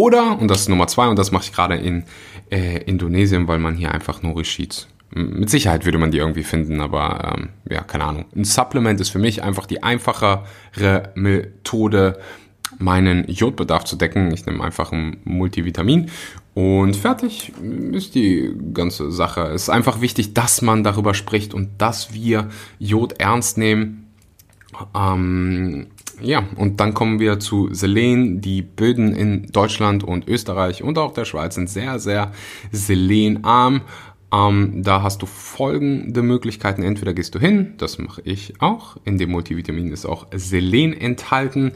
oder, 0.00 0.38
und 0.40 0.48
das 0.48 0.62
ist 0.62 0.68
Nummer 0.68 0.86
zwei, 0.86 1.08
und 1.08 1.18
das 1.18 1.30
mache 1.30 1.44
ich 1.44 1.52
gerade 1.52 1.76
in 1.76 2.04
äh, 2.50 2.82
Indonesien, 2.84 3.46
weil 3.48 3.58
man 3.58 3.76
hier 3.76 3.92
einfach 3.92 4.22
Nori 4.22 4.44
Sheets 4.44 4.88
mit 5.12 5.50
Sicherheit 5.50 5.84
würde 5.84 5.98
man 5.98 6.10
die 6.10 6.18
irgendwie 6.18 6.44
finden, 6.44 6.80
aber 6.80 7.34
ähm, 7.36 7.48
ja, 7.68 7.82
keine 7.82 8.04
Ahnung. 8.04 8.26
Ein 8.34 8.44
Supplement 8.44 9.00
ist 9.00 9.10
für 9.10 9.18
mich 9.18 9.42
einfach 9.42 9.66
die 9.66 9.82
einfachere 9.82 10.44
Methode, 11.14 12.20
meinen 12.78 13.28
Jodbedarf 13.28 13.84
zu 13.84 13.96
decken. 13.96 14.32
Ich 14.32 14.46
nehme 14.46 14.62
einfach 14.62 14.92
ein 14.92 15.18
Multivitamin 15.24 16.10
und 16.54 16.94
fertig 16.94 17.52
ist 17.92 18.14
die 18.14 18.54
ganze 18.72 19.10
Sache. 19.10 19.42
Es 19.42 19.62
ist 19.62 19.70
einfach 19.70 20.00
wichtig, 20.00 20.34
dass 20.34 20.62
man 20.62 20.84
darüber 20.84 21.14
spricht 21.14 21.54
und 21.54 21.70
dass 21.78 22.14
wir 22.14 22.48
Jod 22.78 23.14
ernst 23.20 23.58
nehmen. 23.58 24.06
Ähm, 24.94 25.88
ja, 26.22 26.44
und 26.56 26.80
dann 26.80 26.94
kommen 26.94 27.20
wir 27.20 27.40
zu 27.40 27.68
Selen. 27.72 28.40
Die 28.40 28.62
Böden 28.62 29.14
in 29.14 29.46
Deutschland 29.52 30.04
und 30.04 30.28
Österreich 30.28 30.82
und 30.82 30.98
auch 30.98 31.12
der 31.12 31.24
Schweiz 31.24 31.54
sind 31.54 31.68
sehr, 31.68 31.98
sehr 31.98 32.32
selenarm. 32.72 33.82
Ähm, 34.32 34.82
da 34.84 35.02
hast 35.02 35.22
du 35.22 35.26
folgende 35.26 36.22
Möglichkeiten. 36.22 36.82
Entweder 36.82 37.14
gehst 37.14 37.34
du 37.34 37.40
hin, 37.40 37.74
das 37.78 37.98
mache 37.98 38.22
ich 38.24 38.54
auch. 38.60 38.96
In 39.04 39.18
dem 39.18 39.30
Multivitamin 39.30 39.90
ist 39.90 40.06
auch 40.06 40.26
Selen 40.32 40.92
enthalten. 40.92 41.72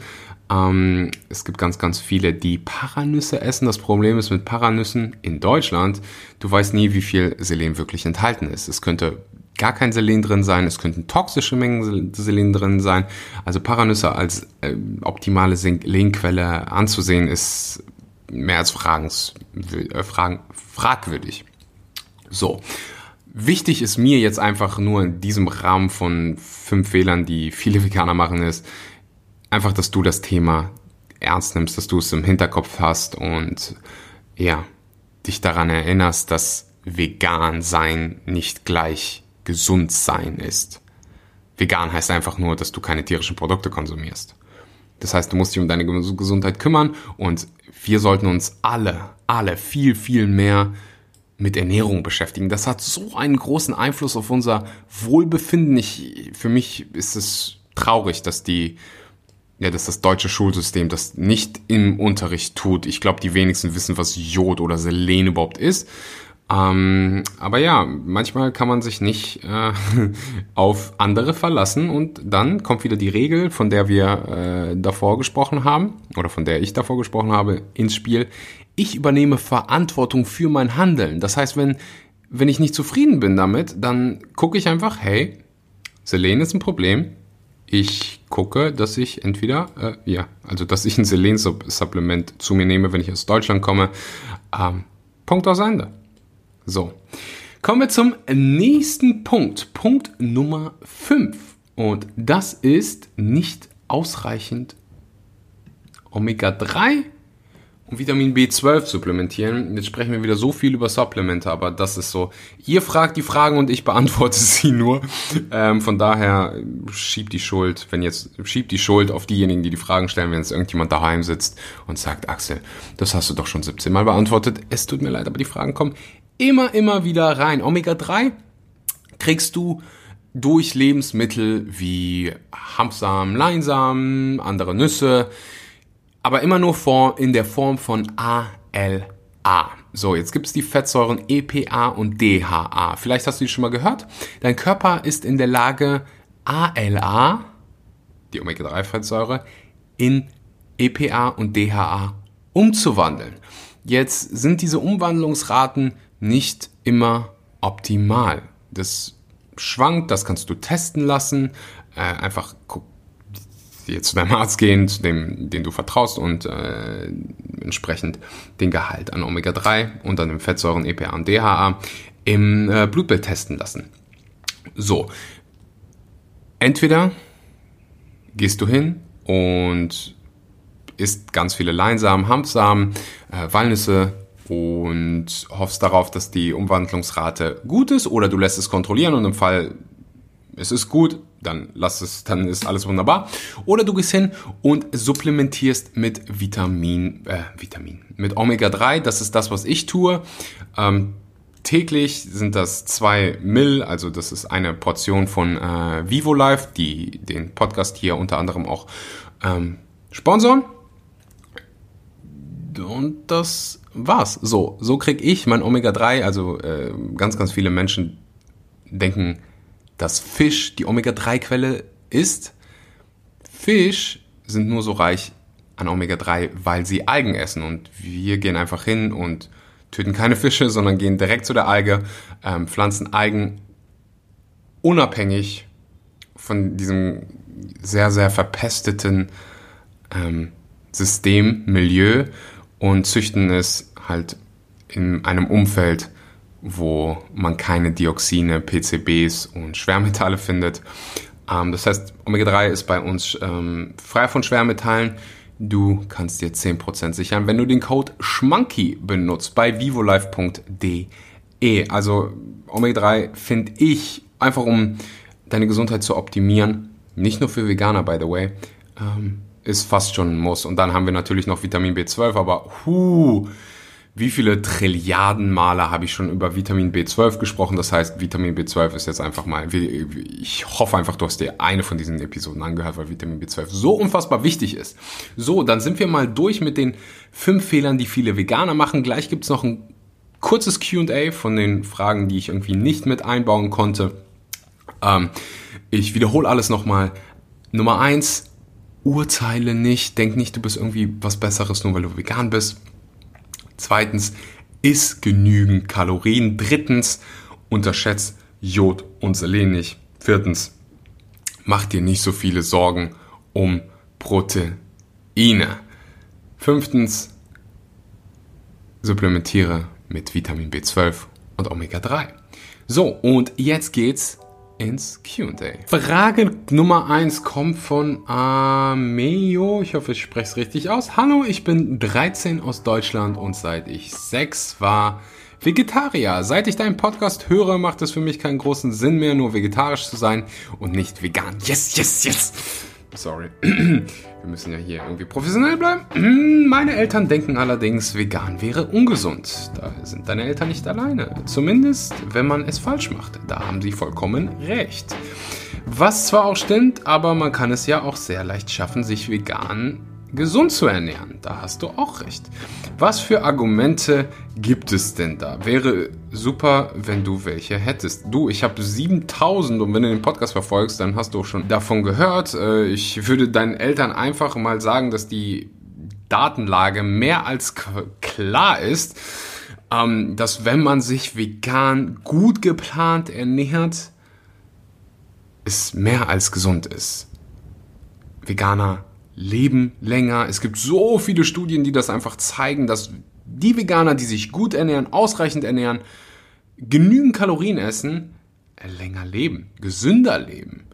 Ähm, 0.49 1.11
es 1.27 1.43
gibt 1.43 1.57
ganz, 1.57 1.79
ganz 1.79 1.99
viele, 1.99 2.33
die 2.33 2.57
Paranüsse 2.57 3.41
essen. 3.41 3.65
Das 3.65 3.77
Problem 3.77 4.17
ist 4.17 4.29
mit 4.29 4.45
Paranüssen 4.45 5.15
in 5.21 5.39
Deutschland, 5.39 6.01
du 6.39 6.49
weißt 6.49 6.73
nie, 6.73 6.93
wie 6.93 7.01
viel 7.01 7.35
Selen 7.39 7.77
wirklich 7.77 8.05
enthalten 8.05 8.47
ist. 8.47 8.67
Es 8.67 8.81
könnte 8.81 9.23
gar 9.57 9.73
kein 9.73 9.91
Selen 9.91 10.21
drin 10.21 10.43
sein, 10.43 10.65
es 10.65 10.79
könnten 10.79 11.07
toxische 11.07 11.55
Mengen 11.55 12.13
Selen 12.13 12.53
drin 12.53 12.79
sein. 12.79 13.05
Also 13.45 13.59
Paranüsse 13.59 14.13
als 14.13 14.47
äh, 14.61 14.75
optimale 15.01 15.55
Selenquelle 15.55 16.71
anzusehen, 16.71 17.27
ist 17.27 17.83
mehr 18.31 18.57
als 18.57 18.71
fragens, 18.71 19.33
äh, 19.71 20.03
fragen, 20.03 20.41
fragwürdig. 20.53 21.45
So. 22.29 22.61
Wichtig 23.37 23.81
ist 23.81 23.97
mir 23.97 24.19
jetzt 24.19 24.39
einfach 24.39 24.77
nur 24.77 25.03
in 25.03 25.19
diesem 25.19 25.49
Rahmen 25.49 25.89
von 25.89 26.37
fünf 26.37 26.89
Fehlern, 26.89 27.25
die 27.25 27.51
viele 27.51 27.83
Veganer 27.83 28.13
machen, 28.13 28.41
ist 28.41 28.65
einfach, 29.49 29.73
dass 29.73 29.91
du 29.91 30.03
das 30.03 30.21
Thema 30.21 30.71
ernst 31.19 31.55
nimmst, 31.55 31.77
dass 31.77 31.87
du 31.87 31.97
es 31.97 32.13
im 32.13 32.23
Hinterkopf 32.23 32.79
hast 32.79 33.15
und 33.15 33.75
ja, 34.37 34.63
dich 35.27 35.41
daran 35.41 35.69
erinnerst, 35.69 36.31
dass 36.31 36.71
vegan 36.85 37.61
sein 37.61 38.21
nicht 38.25 38.63
gleich 38.63 39.24
gesund 39.45 39.91
sein 39.91 40.37
ist. 40.37 40.81
Vegan 41.57 41.93
heißt 41.93 42.11
einfach 42.11 42.37
nur, 42.37 42.55
dass 42.55 42.71
du 42.71 42.81
keine 42.81 43.05
tierischen 43.05 43.35
Produkte 43.35 43.69
konsumierst. 43.69 44.35
Das 44.99 45.13
heißt, 45.13 45.31
du 45.31 45.37
musst 45.37 45.55
dich 45.55 45.61
um 45.61 45.67
deine 45.67 45.85
Gesundheit 45.85 46.59
kümmern 46.59 46.95
und 47.17 47.47
wir 47.83 47.99
sollten 47.99 48.27
uns 48.27 48.57
alle, 48.61 49.09
alle 49.27 49.57
viel, 49.57 49.95
viel 49.95 50.27
mehr 50.27 50.73
mit 51.37 51.57
Ernährung 51.57 52.01
beschäftigen. 52.01 52.49
Das 52.49 52.65
hat 52.65 52.81
so 52.81 53.15
einen 53.15 53.35
großen 53.35 53.73
Einfluss 53.73 54.15
auf 54.15 54.29
unser 54.29 54.65
Wohlbefinden. 55.01 55.75
Ich, 55.77 56.31
für 56.33 56.49
mich 56.49 56.93
ist 56.93 57.15
es 57.15 57.57
traurig, 57.75 58.21
dass 58.21 58.43
die, 58.43 58.77
ja, 59.59 59.69
dass 59.69 59.85
das 59.85 59.99
deutsche 59.99 60.29
Schulsystem 60.29 60.87
das 60.87 61.15
nicht 61.15 61.59
im 61.67 61.99
Unterricht 61.99 62.55
tut. 62.55 62.85
Ich 62.85 63.01
glaube, 63.01 63.19
die 63.19 63.33
wenigsten 63.33 63.75
wissen, 63.75 63.97
was 63.97 64.15
Jod 64.15 64.61
oder 64.61 64.77
Selen 64.77 65.27
überhaupt 65.27 65.57
ist. 65.57 65.89
Ähm, 66.47 67.23
aber 67.39 67.57
ja, 67.57 67.85
manchmal 67.85 68.51
kann 68.51 68.67
man 68.67 68.83
sich 68.83 69.01
nicht 69.01 69.43
äh, 69.43 69.71
auf 70.53 70.93
andere 70.99 71.33
verlassen 71.33 71.89
und 71.89 72.21
dann 72.23 72.61
kommt 72.61 72.83
wieder 72.83 72.97
die 72.97 73.09
Regel, 73.09 73.49
von 73.49 73.71
der 73.71 73.87
wir 73.87 74.71
äh, 74.71 74.75
davor 74.79 75.17
gesprochen 75.17 75.63
haben 75.63 75.93
oder 76.15 76.29
von 76.29 76.45
der 76.45 76.61
ich 76.61 76.73
davor 76.73 76.97
gesprochen 76.97 77.31
habe, 77.31 77.63
ins 77.73 77.95
Spiel. 77.95 78.27
Ich 78.75 78.95
übernehme 78.95 79.39
Verantwortung 79.39 80.25
für 80.25 80.49
mein 80.49 80.75
Handeln. 80.77 81.19
Das 81.19 81.35
heißt, 81.35 81.57
wenn, 81.57 81.77
wenn 82.29 82.47
ich 82.47 82.59
nicht 82.59 82.75
zufrieden 82.75 83.19
bin 83.19 83.35
damit, 83.35 83.75
dann 83.79 84.19
gucke 84.35 84.57
ich 84.57 84.67
einfach, 84.67 84.99
hey, 84.99 85.39
Selen 86.03 86.41
ist 86.41 86.53
ein 86.53 86.59
Problem. 86.59 87.13
Ich 87.65 88.21
gucke, 88.29 88.71
dass 88.71 88.97
ich 88.99 89.23
entweder, 89.23 89.67
äh, 90.05 90.11
ja, 90.11 90.27
also 90.43 90.65
dass 90.65 90.85
ich 90.85 90.99
ein 90.99 91.05
Selen-Supplement 91.05 92.39
zu 92.39 92.53
mir 92.53 92.67
nehme, 92.67 92.93
wenn 92.93 93.01
ich 93.01 93.11
aus 93.11 93.25
Deutschland 93.25 93.63
komme. 93.63 93.89
Ähm, 94.55 94.83
Punkt 95.25 95.47
aus 95.47 95.57
Ende. 95.57 95.91
So, 96.67 96.93
kommen 97.61 97.81
wir 97.81 97.89
zum 97.89 98.15
nächsten 98.27 99.23
Punkt. 99.23 99.71
Punkt 99.75 100.13
Nummer 100.17 100.73
5. 100.81 101.37
Und 101.75 102.07
das 102.15 102.53
ist 102.53 103.09
nicht 103.17 103.69
ausreichend 103.87 104.75
Omega-3 106.09 107.03
und 107.85 107.99
Vitamin 107.99 108.33
B12 108.33 108.87
supplementieren. 108.87 109.75
Jetzt 109.75 109.85
sprechen 109.85 110.11
wir 110.11 110.23
wieder 110.23 110.35
so 110.35 110.51
viel 110.51 110.73
über 110.73 110.89
Supplemente, 110.89 111.51
aber 111.51 111.69
das 111.69 111.99
ist 111.99 112.09
so. 112.09 112.31
Ihr 112.65 112.81
fragt 112.81 113.15
die 113.15 113.21
Fragen 113.21 113.59
und 113.59 113.69
ich 113.69 113.83
beantworte 113.83 114.39
sie 114.39 114.71
nur. 114.71 115.01
Ähm, 115.51 115.81
von 115.81 115.99
daher 115.99 116.55
schiebt 116.91 117.31
die 117.31 117.39
Schuld, 117.39 117.85
wenn 117.91 118.01
jetzt 118.01 118.31
schiebt 118.43 118.71
die 118.71 118.79
Schuld 118.79 119.11
auf 119.11 119.27
diejenigen, 119.27 119.61
die 119.61 119.69
die 119.69 119.77
Fragen 119.77 120.09
stellen, 120.09 120.31
wenn 120.31 120.39
jetzt 120.39 120.51
irgendjemand 120.51 120.91
daheim 120.91 121.21
sitzt 121.21 121.59
und 121.85 121.99
sagt, 121.99 122.27
Axel, 122.27 122.59
das 122.97 123.13
hast 123.13 123.29
du 123.29 123.35
doch 123.35 123.45
schon 123.45 123.61
17 123.61 123.93
Mal 123.93 124.05
beantwortet. 124.05 124.61
Es 124.71 124.87
tut 124.87 125.03
mir 125.03 125.11
leid, 125.11 125.27
aber 125.27 125.37
die 125.37 125.45
Fragen 125.45 125.75
kommen 125.75 125.93
immer, 126.37 126.73
immer 126.73 127.03
wieder 127.03 127.37
rein. 127.37 127.61
Omega-3 127.61 128.31
kriegst 129.19 129.55
du 129.55 129.81
durch 130.33 130.75
Lebensmittel 130.75 131.65
wie 131.69 132.33
Hanfsamen, 132.53 133.35
Leinsamen, 133.35 134.39
andere 134.39 134.75
Nüsse, 134.75 135.29
aber 136.23 136.41
immer 136.41 136.59
nur 136.59 137.15
in 137.17 137.31
der 137.31 137.45
Form 137.45 137.77
von 137.77 138.11
ALA. 138.17 139.69
So, 139.93 140.15
jetzt 140.15 140.33
gibt 140.33 140.47
es 140.47 140.53
die 140.53 140.61
Fettsäuren 140.61 141.23
EPA 141.29 141.87
und 141.87 142.19
DHA. 142.19 142.97
Vielleicht 142.97 143.27
hast 143.27 143.39
du 143.39 143.45
die 143.45 143.49
schon 143.49 143.61
mal 143.61 143.69
gehört. 143.69 144.07
Dein 144.41 144.57
Körper 144.57 145.05
ist 145.05 145.23
in 145.23 145.37
der 145.37 145.47
Lage, 145.47 146.01
ALA, 146.43 147.45
die 148.33 148.41
Omega-3-Fettsäure, 148.41 149.45
in 149.95 150.27
EPA 150.77 151.29
und 151.29 151.55
DHA 151.55 152.15
umzuwandeln. 152.51 153.35
Jetzt 153.85 154.35
sind 154.35 154.61
diese 154.61 154.79
Umwandlungsraten 154.79 155.93
nicht 156.19 156.69
immer 156.83 157.33
optimal. 157.61 158.43
Das 158.71 159.15
schwankt, 159.57 160.11
das 160.11 160.25
kannst 160.25 160.49
du 160.49 160.55
testen 160.55 161.05
lassen. 161.05 161.51
Äh, 161.95 162.01
einfach 162.01 162.55
jetzt 163.87 164.09
zu 164.09 164.15
deinem 164.15 164.33
Arzt 164.33 164.57
gehen, 164.57 164.87
zu 164.87 165.01
dem, 165.01 165.49
den 165.49 165.63
du 165.63 165.71
vertraust 165.71 166.17
und 166.17 166.45
äh, 166.45 167.05
entsprechend 167.61 168.19
den 168.59 168.71
Gehalt 168.71 169.13
an 169.13 169.23
Omega-3 169.23 170.01
und 170.03 170.19
an 170.19 170.29
den 170.29 170.39
Fettsäuren 170.39 170.85
EPA 170.85 171.13
und 171.13 171.27
DHA 171.27 171.79
im 172.23 172.69
äh, 172.69 172.87
Blutbild 172.87 173.23
testen 173.23 173.57
lassen. 173.57 173.89
So, 174.75 175.09
entweder 176.59 177.11
gehst 178.35 178.61
du 178.61 178.67
hin 178.67 179.01
und 179.23 180.15
isst 180.97 181.33
ganz 181.33 181.53
viele 181.53 181.71
Leinsamen, 181.71 182.27
Hanfsamen, 182.27 182.93
äh, 183.31 183.47
Walnüsse 183.51 184.24
und 184.49 185.47
hoffst 185.49 185.81
darauf, 185.81 186.11
dass 186.11 186.31
die 186.31 186.53
Umwandlungsrate 186.53 187.61
gut 187.67 187.91
ist 187.91 188.07
oder 188.07 188.27
du 188.27 188.37
lässt 188.37 188.57
es 188.57 188.69
kontrollieren 188.69 189.13
und 189.13 189.25
im 189.25 189.33
Fall 189.33 189.75
es 190.57 190.71
ist 190.71 190.89
gut, 190.89 191.19
dann 191.41 191.69
lass 191.73 192.01
es, 192.01 192.23
dann 192.23 192.47
ist 192.47 192.65
alles 192.65 192.87
wunderbar. 192.87 193.29
Oder 193.65 193.83
du 193.83 193.93
gehst 193.93 194.11
hin 194.11 194.31
und 194.61 194.87
supplementierst 194.91 195.97
mit 195.97 196.21
Vitamin, 196.27 197.25
äh, 197.25 197.43
Vitamin, 197.57 198.01
mit 198.15 198.37
Omega-3. 198.37 199.01
Das 199.01 199.21
ist 199.21 199.35
das, 199.35 199.51
was 199.51 199.65
ich 199.65 199.85
tue. 199.85 200.21
Ähm, 200.77 201.13
täglich 201.63 202.23
sind 202.23 202.55
das 202.55 202.85
zwei 202.85 203.37
Mill, 203.41 203.83
also 203.83 204.09
das 204.09 204.31
ist 204.31 204.45
eine 204.45 204.73
Portion 204.73 205.27
von 205.27 205.57
äh, 205.57 206.09
Vivo 206.09 206.33
Life, 206.33 206.69
die 206.75 207.11
den 207.11 207.53
Podcast 207.53 207.97
hier 207.97 208.15
unter 208.15 208.37
anderem 208.37 208.65
auch 208.65 208.87
ähm, 209.43 209.77
sponsoren. 210.11 210.63
Und 212.77 213.27
das 213.27 213.81
war's. 213.95 214.33
So, 214.41 214.77
so 214.79 214.97
krieg 214.97 215.21
ich 215.21 215.47
mein 215.47 215.63
Omega-3. 215.63 216.23
Also 216.23 216.59
äh, 216.59 216.93
ganz, 217.15 217.37
ganz 217.37 217.51
viele 217.51 217.69
Menschen 217.69 218.17
denken, 218.85 219.39
dass 219.97 220.19
Fisch 220.19 220.75
die 220.75 220.85
Omega-3-Quelle 220.85 221.85
ist. 222.09 222.53
Fisch 223.49 224.19
sind 224.45 224.67
nur 224.67 224.83
so 224.83 224.91
reich 224.91 225.31
an 225.75 225.87
Omega-3, 225.87 226.51
weil 226.63 226.85
sie 226.85 227.07
Algen 227.07 227.35
essen. 227.35 227.63
Und 227.63 227.89
wir 227.97 228.37
gehen 228.37 228.57
einfach 228.57 228.83
hin 228.83 229.11
und 229.11 229.49
töten 229.91 230.13
keine 230.13 230.35
Fische, 230.35 230.69
sondern 230.69 230.97
gehen 230.97 231.17
direkt 231.17 231.45
zu 231.45 231.53
der 231.53 231.67
Alge, 231.67 232.03
ähm, 232.43 232.67
pflanzen 232.67 233.13
Algen 233.13 233.61
unabhängig 234.81 235.67
von 236.35 236.77
diesem 236.77 237.23
sehr, 237.81 238.11
sehr 238.11 238.29
verpesteten 238.29 239.29
ähm, 240.13 240.51
System, 240.91 241.63
Milieu 241.65 242.25
und 242.85 243.07
züchten 243.07 243.49
es 243.49 243.91
halt 244.07 244.37
in 244.87 245.25
einem 245.25 245.47
Umfeld, 245.47 246.11
wo 246.61 247.17
man 247.33 247.57
keine 247.57 247.91
Dioxine, 247.91 248.61
PCBs 248.61 249.47
und 249.47 249.75
Schwermetalle 249.75 250.37
findet. 250.37 250.83
Ähm, 251.51 251.71
das 251.71 251.87
heißt, 251.87 252.13
Omega-3 252.25 252.67
ist 252.67 252.83
bei 252.83 252.99
uns 252.99 253.39
ähm, 253.41 253.95
frei 254.01 254.27
von 254.27 254.43
Schwermetallen. 254.43 255.15
Du 255.57 256.05
kannst 256.09 256.43
dir 256.43 256.49
10% 256.49 257.13
sichern, 257.13 257.47
wenn 257.47 257.57
du 257.57 257.65
den 257.65 257.79
Code 257.79 258.11
SCHMANKY 258.21 258.99
benutzt 259.01 259.55
bei 259.55 259.79
vivolife.de. 259.79 261.07
Also 261.89 262.33
Omega-3 262.67 263.33
finde 263.33 263.71
ich, 263.77 264.21
einfach 264.37 264.63
um 264.63 264.97
deine 265.49 265.65
Gesundheit 265.65 266.03
zu 266.03 266.15
optimieren, 266.15 266.89
nicht 267.15 267.39
nur 267.39 267.49
für 267.49 267.67
Veganer, 267.67 268.03
by 268.03 268.17
the 268.19 268.29
way, 268.29 268.51
ähm, 268.99 269.41
ist 269.65 269.83
fast 269.83 270.15
schon 270.15 270.31
ein 270.31 270.37
Muss. 270.37 270.63
Und 270.63 270.77
dann 270.77 270.93
haben 270.93 271.05
wir 271.05 271.13
natürlich 271.13 271.47
noch 271.47 271.63
Vitamin 271.63 271.95
B12, 271.95 272.35
aber 272.35 272.71
huh, 272.85 273.47
wie 274.17 274.29
viele 274.29 274.61
Trilliarden 274.61 275.51
Male 275.51 275.91
habe 275.91 276.05
ich 276.05 276.13
schon 276.13 276.29
über 276.29 276.55
Vitamin 276.55 276.93
B12 276.93 277.37
gesprochen. 277.39 277.75
Das 277.75 277.91
heißt, 277.91 278.21
Vitamin 278.21 278.55
B12 278.55 278.95
ist 278.95 279.07
jetzt 279.07 279.19
einfach 279.19 279.45
mal, 279.45 279.67
ich 279.73 280.65
hoffe 280.79 280.95
einfach, 280.95 281.17
du 281.17 281.25
hast 281.25 281.41
dir 281.41 281.55
eine 281.59 281.83
von 281.83 281.97
diesen 281.97 282.21
Episoden 282.21 282.63
angehört, 282.63 282.95
weil 282.95 283.09
Vitamin 283.09 283.41
B12 283.41 283.65
so 283.67 283.95
unfassbar 283.95 284.43
wichtig 284.43 284.77
ist. 284.77 284.97
So, 285.35 285.63
dann 285.63 285.81
sind 285.81 285.99
wir 285.99 286.07
mal 286.07 286.27
durch 286.27 286.61
mit 286.61 286.77
den 286.77 286.93
fünf 287.31 287.65
Fehlern, 287.65 287.97
die 287.97 288.05
viele 288.05 288.37
Veganer 288.37 288.73
machen. 288.73 289.03
Gleich 289.03 289.27
gibt 289.27 289.43
es 289.43 289.49
noch 289.49 289.65
ein 289.65 289.83
kurzes 290.39 290.79
QA 290.79 291.31
von 291.31 291.57
den 291.57 291.83
Fragen, 291.83 292.29
die 292.29 292.37
ich 292.37 292.47
irgendwie 292.47 292.75
nicht 292.75 293.05
mit 293.05 293.25
einbauen 293.25 293.69
konnte. 293.69 294.13
Ähm, 295.01 295.29
ich 295.89 296.15
wiederhole 296.15 296.47
alles 296.47 296.69
nochmal. 296.69 297.11
Nummer 297.73 297.99
eins, 297.99 298.54
urteile 299.05 299.73
nicht, 299.73 300.17
denk 300.17 300.35
nicht, 300.35 300.57
du 300.57 300.61
bist 300.61 300.75
irgendwie 300.75 301.13
was 301.21 301.37
Besseres, 301.37 301.85
nur 301.85 301.93
weil 301.93 302.01
du 302.01 302.17
vegan 302.17 302.49
bist 302.49 302.81
Zweitens, 303.77 304.33
iss 304.81 305.21
genügend 305.21 305.87
Kalorien. 305.87 306.57
Drittens, 306.57 307.19
unterschätzt 307.69 308.37
Jod 308.61 309.03
und 309.19 309.35
Selen 309.35 309.71
nicht. 309.71 309.97
Viertens, 310.19 310.73
mach 311.65 311.85
dir 311.85 312.01
nicht 312.01 312.21
so 312.21 312.31
viele 312.31 312.61
Sorgen 312.61 313.15
um 313.53 313.81
Proteine. 314.19 314.77
Fünftens, 316.57 317.29
supplementiere 319.01 319.87
mit 320.09 320.33
Vitamin 320.33 320.71
B12 320.71 321.15
und 321.57 321.69
Omega 321.69 321.99
3. 321.99 322.33
So, 322.87 323.09
und 323.09 323.51
jetzt 323.57 323.93
geht's 323.93 324.39
ins 324.77 325.21
QA. 325.23 325.73
Frage 325.87 326.51
Nummer 326.69 327.09
1 327.09 327.43
kommt 327.43 327.77
von 327.77 328.27
Ameo. 328.27 329.81
Ich 329.81 329.95
hoffe, 329.95 330.11
ich 330.11 330.21
spreche 330.21 330.45
es 330.45 330.57
richtig 330.57 330.89
aus. 330.89 331.15
Hallo, 331.17 331.43
ich 331.47 331.63
bin 331.63 331.99
13 331.99 332.61
aus 332.61 332.83
Deutschland 332.83 333.37
und 333.37 333.55
seit 333.55 333.87
ich 333.87 334.13
6 334.13 334.77
war 334.79 335.21
Vegetarier. 335.61 336.43
Seit 336.43 336.67
ich 336.67 336.75
deinen 336.75 336.97
Podcast 336.97 337.49
höre, 337.49 337.77
macht 337.77 338.01
es 338.01 338.11
für 338.11 338.19
mich 338.19 338.39
keinen 338.39 338.57
großen 338.57 338.91
Sinn 338.91 339.17
mehr, 339.17 339.33
nur 339.33 339.53
vegetarisch 339.53 340.07
zu 340.07 340.17
sein 340.17 340.45
und 340.79 340.91
nicht 340.91 341.23
vegan. 341.23 341.57
Yes, 341.65 341.95
yes, 341.97 342.23
yes. 342.23 342.53
Sorry. 343.15 343.49
Wir 343.61 344.03
müssen 344.45 344.71
ja 344.71 344.77
hier 344.77 345.01
irgendwie 345.03 345.25
professionell 345.25 345.77
bleiben. 345.77 346.67
Meine 346.69 346.95
Eltern 346.95 347.27
denken 347.27 347.57
allerdings, 347.57 348.15
vegan 348.15 348.61
wäre 348.61 348.85
ungesund. 348.87 349.71
Da 349.75 349.91
sind 350.03 350.27
deine 350.27 350.43
Eltern 350.43 350.67
nicht 350.67 350.87
alleine. 350.87 351.33
Zumindest, 351.45 352.13
wenn 352.33 352.47
man 352.47 352.63
es 352.63 352.79
falsch 352.79 353.11
macht. 353.11 353.39
Da 353.47 353.67
haben 353.67 353.81
sie 353.81 353.91
vollkommen 353.91 354.49
recht. 354.61 355.15
Was 355.85 356.27
zwar 356.27 356.45
auch 356.45 356.55
stimmt, 356.55 357.05
aber 357.05 357.35
man 357.35 357.51
kann 357.51 357.71
es 357.71 357.85
ja 357.87 358.01
auch 358.01 358.15
sehr 358.15 358.43
leicht 358.43 358.71
schaffen, 358.71 359.03
sich 359.03 359.29
vegan 359.29 359.99
gesund 360.35 360.71
zu 360.71 360.87
ernähren. 360.87 361.39
Da 361.41 361.61
hast 361.61 361.81
du 361.81 361.87
auch 361.87 362.21
recht. 362.21 362.45
Was 362.97 363.19
für 363.19 363.43
Argumente 363.43 364.27
gibt 364.55 364.91
es 364.91 365.13
denn 365.13 365.37
da? 365.37 365.63
Wäre 365.65 366.09
super, 366.31 366.91
wenn 366.95 367.23
du 367.23 367.45
welche 367.45 367.77
hättest. 367.77 368.25
Du, 368.29 368.49
ich 368.49 368.63
habe 368.63 368.81
7000 368.81 369.81
und 369.81 369.93
wenn 369.93 370.03
du 370.03 370.09
den 370.09 370.21
Podcast 370.21 370.53
verfolgst, 370.53 370.99
dann 370.99 371.15
hast 371.15 371.33
du 371.33 371.41
auch 371.41 371.45
schon 371.45 371.67
davon 371.67 372.03
gehört. 372.03 372.53
Äh, 372.53 372.85
ich 372.85 373.27
würde 373.27 373.49
deinen 373.49 373.75
Eltern 373.75 374.11
einfach 374.11 374.55
mal 374.55 374.81
sagen, 374.81 375.11
dass 375.11 375.27
die 375.27 375.69
Datenlage 376.29 377.03
mehr 377.03 377.45
als 377.45 377.75
klar 378.21 378.79
ist, 378.79 379.17
ähm, 379.91 380.35
dass 380.35 380.65
wenn 380.65 380.81
man 380.81 381.01
sich 381.01 381.35
vegan 381.35 382.19
gut 382.23 382.61
geplant 382.61 383.29
ernährt, 383.29 384.11
es 385.65 385.93
mehr 385.93 386.29
als 386.29 386.51
gesund 386.51 386.85
ist. 386.85 387.27
Veganer 388.41 389.03
leben 389.35 389.91
länger. 390.01 390.47
Es 390.49 390.61
gibt 390.61 390.77
so 390.77 391.19
viele 391.19 391.43
Studien, 391.43 391.83
die 391.83 391.91
das 391.91 392.09
einfach 392.09 392.35
zeigen, 392.37 392.87
dass 392.87 393.11
die 393.45 393.77
Veganer, 393.77 394.15
die 394.15 394.25
sich 394.25 394.51
gut 394.51 394.73
ernähren, 394.73 395.11
ausreichend 395.13 395.63
ernähren, 395.63 395.99
genügend 396.77 397.35
Kalorien 397.35 397.77
essen, 397.77 398.33
länger 398.99 399.25
leben, 399.25 399.67
gesünder 399.81 400.39
leben. 400.39 400.85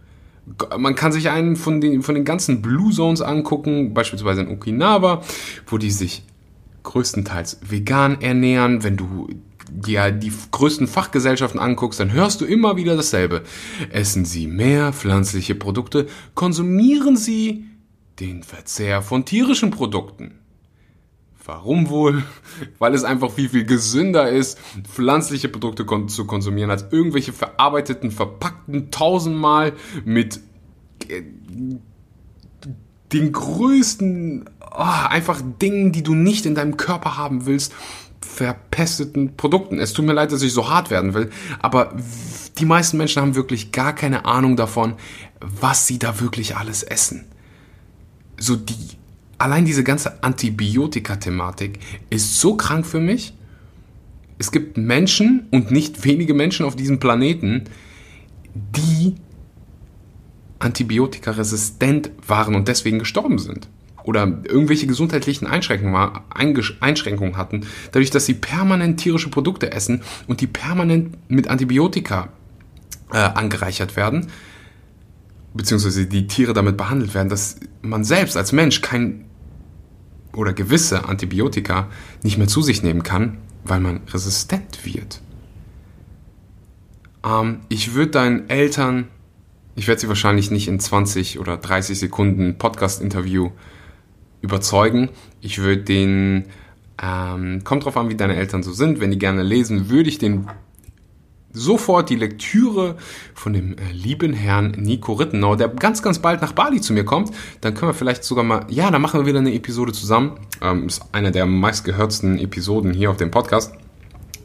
Man 0.77 0.95
kann 0.95 1.11
sich 1.11 1.29
einen 1.29 1.55
von 1.55 1.81
den, 1.81 2.01
von 2.01 2.15
den 2.15 2.25
ganzen 2.25 2.61
Blue 2.61 2.91
Zones 2.91 3.21
angucken, 3.21 3.93
beispielsweise 3.93 4.41
in 4.41 4.49
Okinawa, 4.49 5.23
wo 5.67 5.77
die 5.77 5.91
sich 5.91 6.23
größtenteils 6.83 7.59
vegan 7.69 8.21
ernähren. 8.21 8.83
Wenn 8.83 8.97
du 8.97 9.29
dir 9.71 10.11
die 10.11 10.33
größten 10.51 10.87
Fachgesellschaften 10.87 11.59
anguckst, 11.59 11.99
dann 11.99 12.11
hörst 12.11 12.41
du 12.41 12.45
immer 12.45 12.75
wieder 12.75 12.95
dasselbe. 12.95 13.43
Essen 13.91 14.25
sie 14.25 14.47
mehr 14.47 14.91
pflanzliche 14.93 15.55
Produkte, 15.55 16.07
konsumieren 16.33 17.15
sie 17.15 17.65
den 18.19 18.43
Verzehr 18.43 19.01
von 19.01 19.25
tierischen 19.25 19.71
Produkten. 19.71 20.39
Warum 21.45 21.89
wohl? 21.89 22.23
Weil 22.79 22.93
es 22.93 23.03
einfach 23.03 23.31
viel, 23.31 23.49
viel 23.49 23.65
gesünder 23.65 24.29
ist, 24.29 24.59
pflanzliche 24.83 25.49
Produkte 25.49 25.85
zu 26.07 26.25
konsumieren, 26.25 26.71
als 26.71 26.85
irgendwelche 26.91 27.33
verarbeiteten, 27.33 28.11
verpackten, 28.11 28.91
tausendmal 28.91 29.73
mit 30.05 30.39
äh, 31.07 31.23
den 33.11 33.31
größten, 33.31 34.49
oh, 34.61 35.07
einfach 35.09 35.41
Dingen, 35.61 35.91
die 35.91 36.03
du 36.03 36.13
nicht 36.13 36.45
in 36.45 36.55
deinem 36.55 36.77
Körper 36.77 37.17
haben 37.17 37.45
willst, 37.45 37.73
verpesteten 38.21 39.35
Produkten. 39.35 39.79
Es 39.79 39.93
tut 39.93 40.05
mir 40.05 40.13
leid, 40.13 40.31
dass 40.31 40.43
ich 40.43 40.53
so 40.53 40.69
hart 40.69 40.89
werden 40.89 41.13
will, 41.13 41.29
aber 41.59 41.93
die 42.59 42.65
meisten 42.65 42.97
Menschen 42.97 43.21
haben 43.21 43.35
wirklich 43.35 43.71
gar 43.71 43.93
keine 43.93 44.25
Ahnung 44.25 44.55
davon, 44.55 44.95
was 45.39 45.87
sie 45.87 45.99
da 45.99 46.21
wirklich 46.21 46.55
alles 46.55 46.83
essen 46.83 47.30
so 48.41 48.55
die, 48.55 48.75
allein 49.37 49.65
diese 49.65 49.83
ganze 49.83 50.23
Antibiotika-Thematik 50.23 51.79
ist 52.09 52.39
so 52.39 52.55
krank 52.55 52.85
für 52.85 52.99
mich. 52.99 53.33
Es 54.39 54.51
gibt 54.51 54.77
Menschen 54.77 55.47
und 55.51 55.69
nicht 55.69 56.03
wenige 56.03 56.33
Menschen 56.33 56.65
auf 56.65 56.75
diesem 56.75 56.99
Planeten, 56.99 57.65
die 58.53 59.15
antibiotikaresistent 60.57 62.11
waren 62.25 62.55
und 62.55 62.67
deswegen 62.67 62.99
gestorben 62.99 63.37
sind 63.37 63.67
oder 64.03 64.23
irgendwelche 64.23 64.87
gesundheitlichen 64.87 65.45
Einschränkungen 65.45 67.37
hatten, 67.37 67.67
dadurch, 67.91 68.09
dass 68.09 68.25
sie 68.25 68.33
permanent 68.33 68.99
tierische 68.99 69.29
Produkte 69.29 69.71
essen 69.71 70.01
und 70.25 70.41
die 70.41 70.47
permanent 70.47 71.15
mit 71.29 71.47
Antibiotika 71.47 72.29
äh, 73.13 73.17
angereichert 73.17 73.95
werden, 73.95 74.27
beziehungsweise 75.53 76.05
die 76.05 76.27
Tiere 76.27 76.53
damit 76.53 76.77
behandelt 76.77 77.13
werden, 77.13 77.29
dass 77.29 77.57
man 77.81 78.03
selbst 78.03 78.37
als 78.37 78.51
Mensch 78.51 78.81
kein 78.81 79.25
oder 80.35 80.53
gewisse 80.53 81.09
Antibiotika 81.09 81.89
nicht 82.23 82.37
mehr 82.37 82.47
zu 82.47 82.61
sich 82.61 82.83
nehmen 82.83 83.03
kann, 83.03 83.37
weil 83.63 83.79
man 83.79 84.01
resistent 84.07 84.85
wird. 84.85 85.21
Ähm, 87.25 87.61
ich 87.69 87.93
würde 87.93 88.11
deinen 88.11 88.49
Eltern, 88.49 89.07
ich 89.75 89.87
werde 89.87 90.01
sie 90.01 90.07
wahrscheinlich 90.07 90.51
nicht 90.51 90.67
in 90.67 90.79
20 90.79 91.39
oder 91.39 91.57
30 91.57 91.99
Sekunden 91.99 92.57
Podcast-Interview 92.57 93.51
überzeugen. 94.41 95.09
Ich 95.41 95.59
würde 95.59 95.83
den, 95.83 96.45
ähm, 97.01 97.63
kommt 97.63 97.85
drauf 97.85 97.97
an, 97.97 98.09
wie 98.09 98.15
deine 98.15 98.35
Eltern 98.35 98.63
so 98.63 98.71
sind. 98.71 98.99
Wenn 98.99 99.11
die 99.11 99.19
gerne 99.19 99.43
lesen, 99.43 99.89
würde 99.89 100.09
ich 100.09 100.17
den 100.17 100.47
sofort 101.53 102.09
die 102.09 102.15
Lektüre 102.15 102.95
von 103.33 103.53
dem 103.53 103.73
äh, 103.73 103.91
lieben 103.91 104.33
Herrn 104.33 104.71
Nico 104.77 105.13
Rittenau, 105.13 105.55
der 105.55 105.69
ganz, 105.69 106.01
ganz 106.01 106.19
bald 106.19 106.41
nach 106.41 106.53
Bali 106.53 106.81
zu 106.81 106.93
mir 106.93 107.03
kommt. 107.03 107.31
Dann 107.61 107.73
können 107.73 107.89
wir 107.89 107.93
vielleicht 107.93 108.23
sogar 108.23 108.43
mal, 108.43 108.65
ja, 108.69 108.89
dann 108.91 109.01
machen 109.01 109.19
wir 109.19 109.25
wieder 109.25 109.39
eine 109.39 109.53
Episode 109.53 109.91
zusammen. 109.91 110.39
Ähm, 110.61 110.87
ist 110.87 111.01
einer 111.11 111.31
der 111.31 111.45
meistgehörtsten 111.45 112.39
Episoden 112.39 112.93
hier 112.93 113.11
auf 113.11 113.17
dem 113.17 113.31
Podcast. 113.31 113.73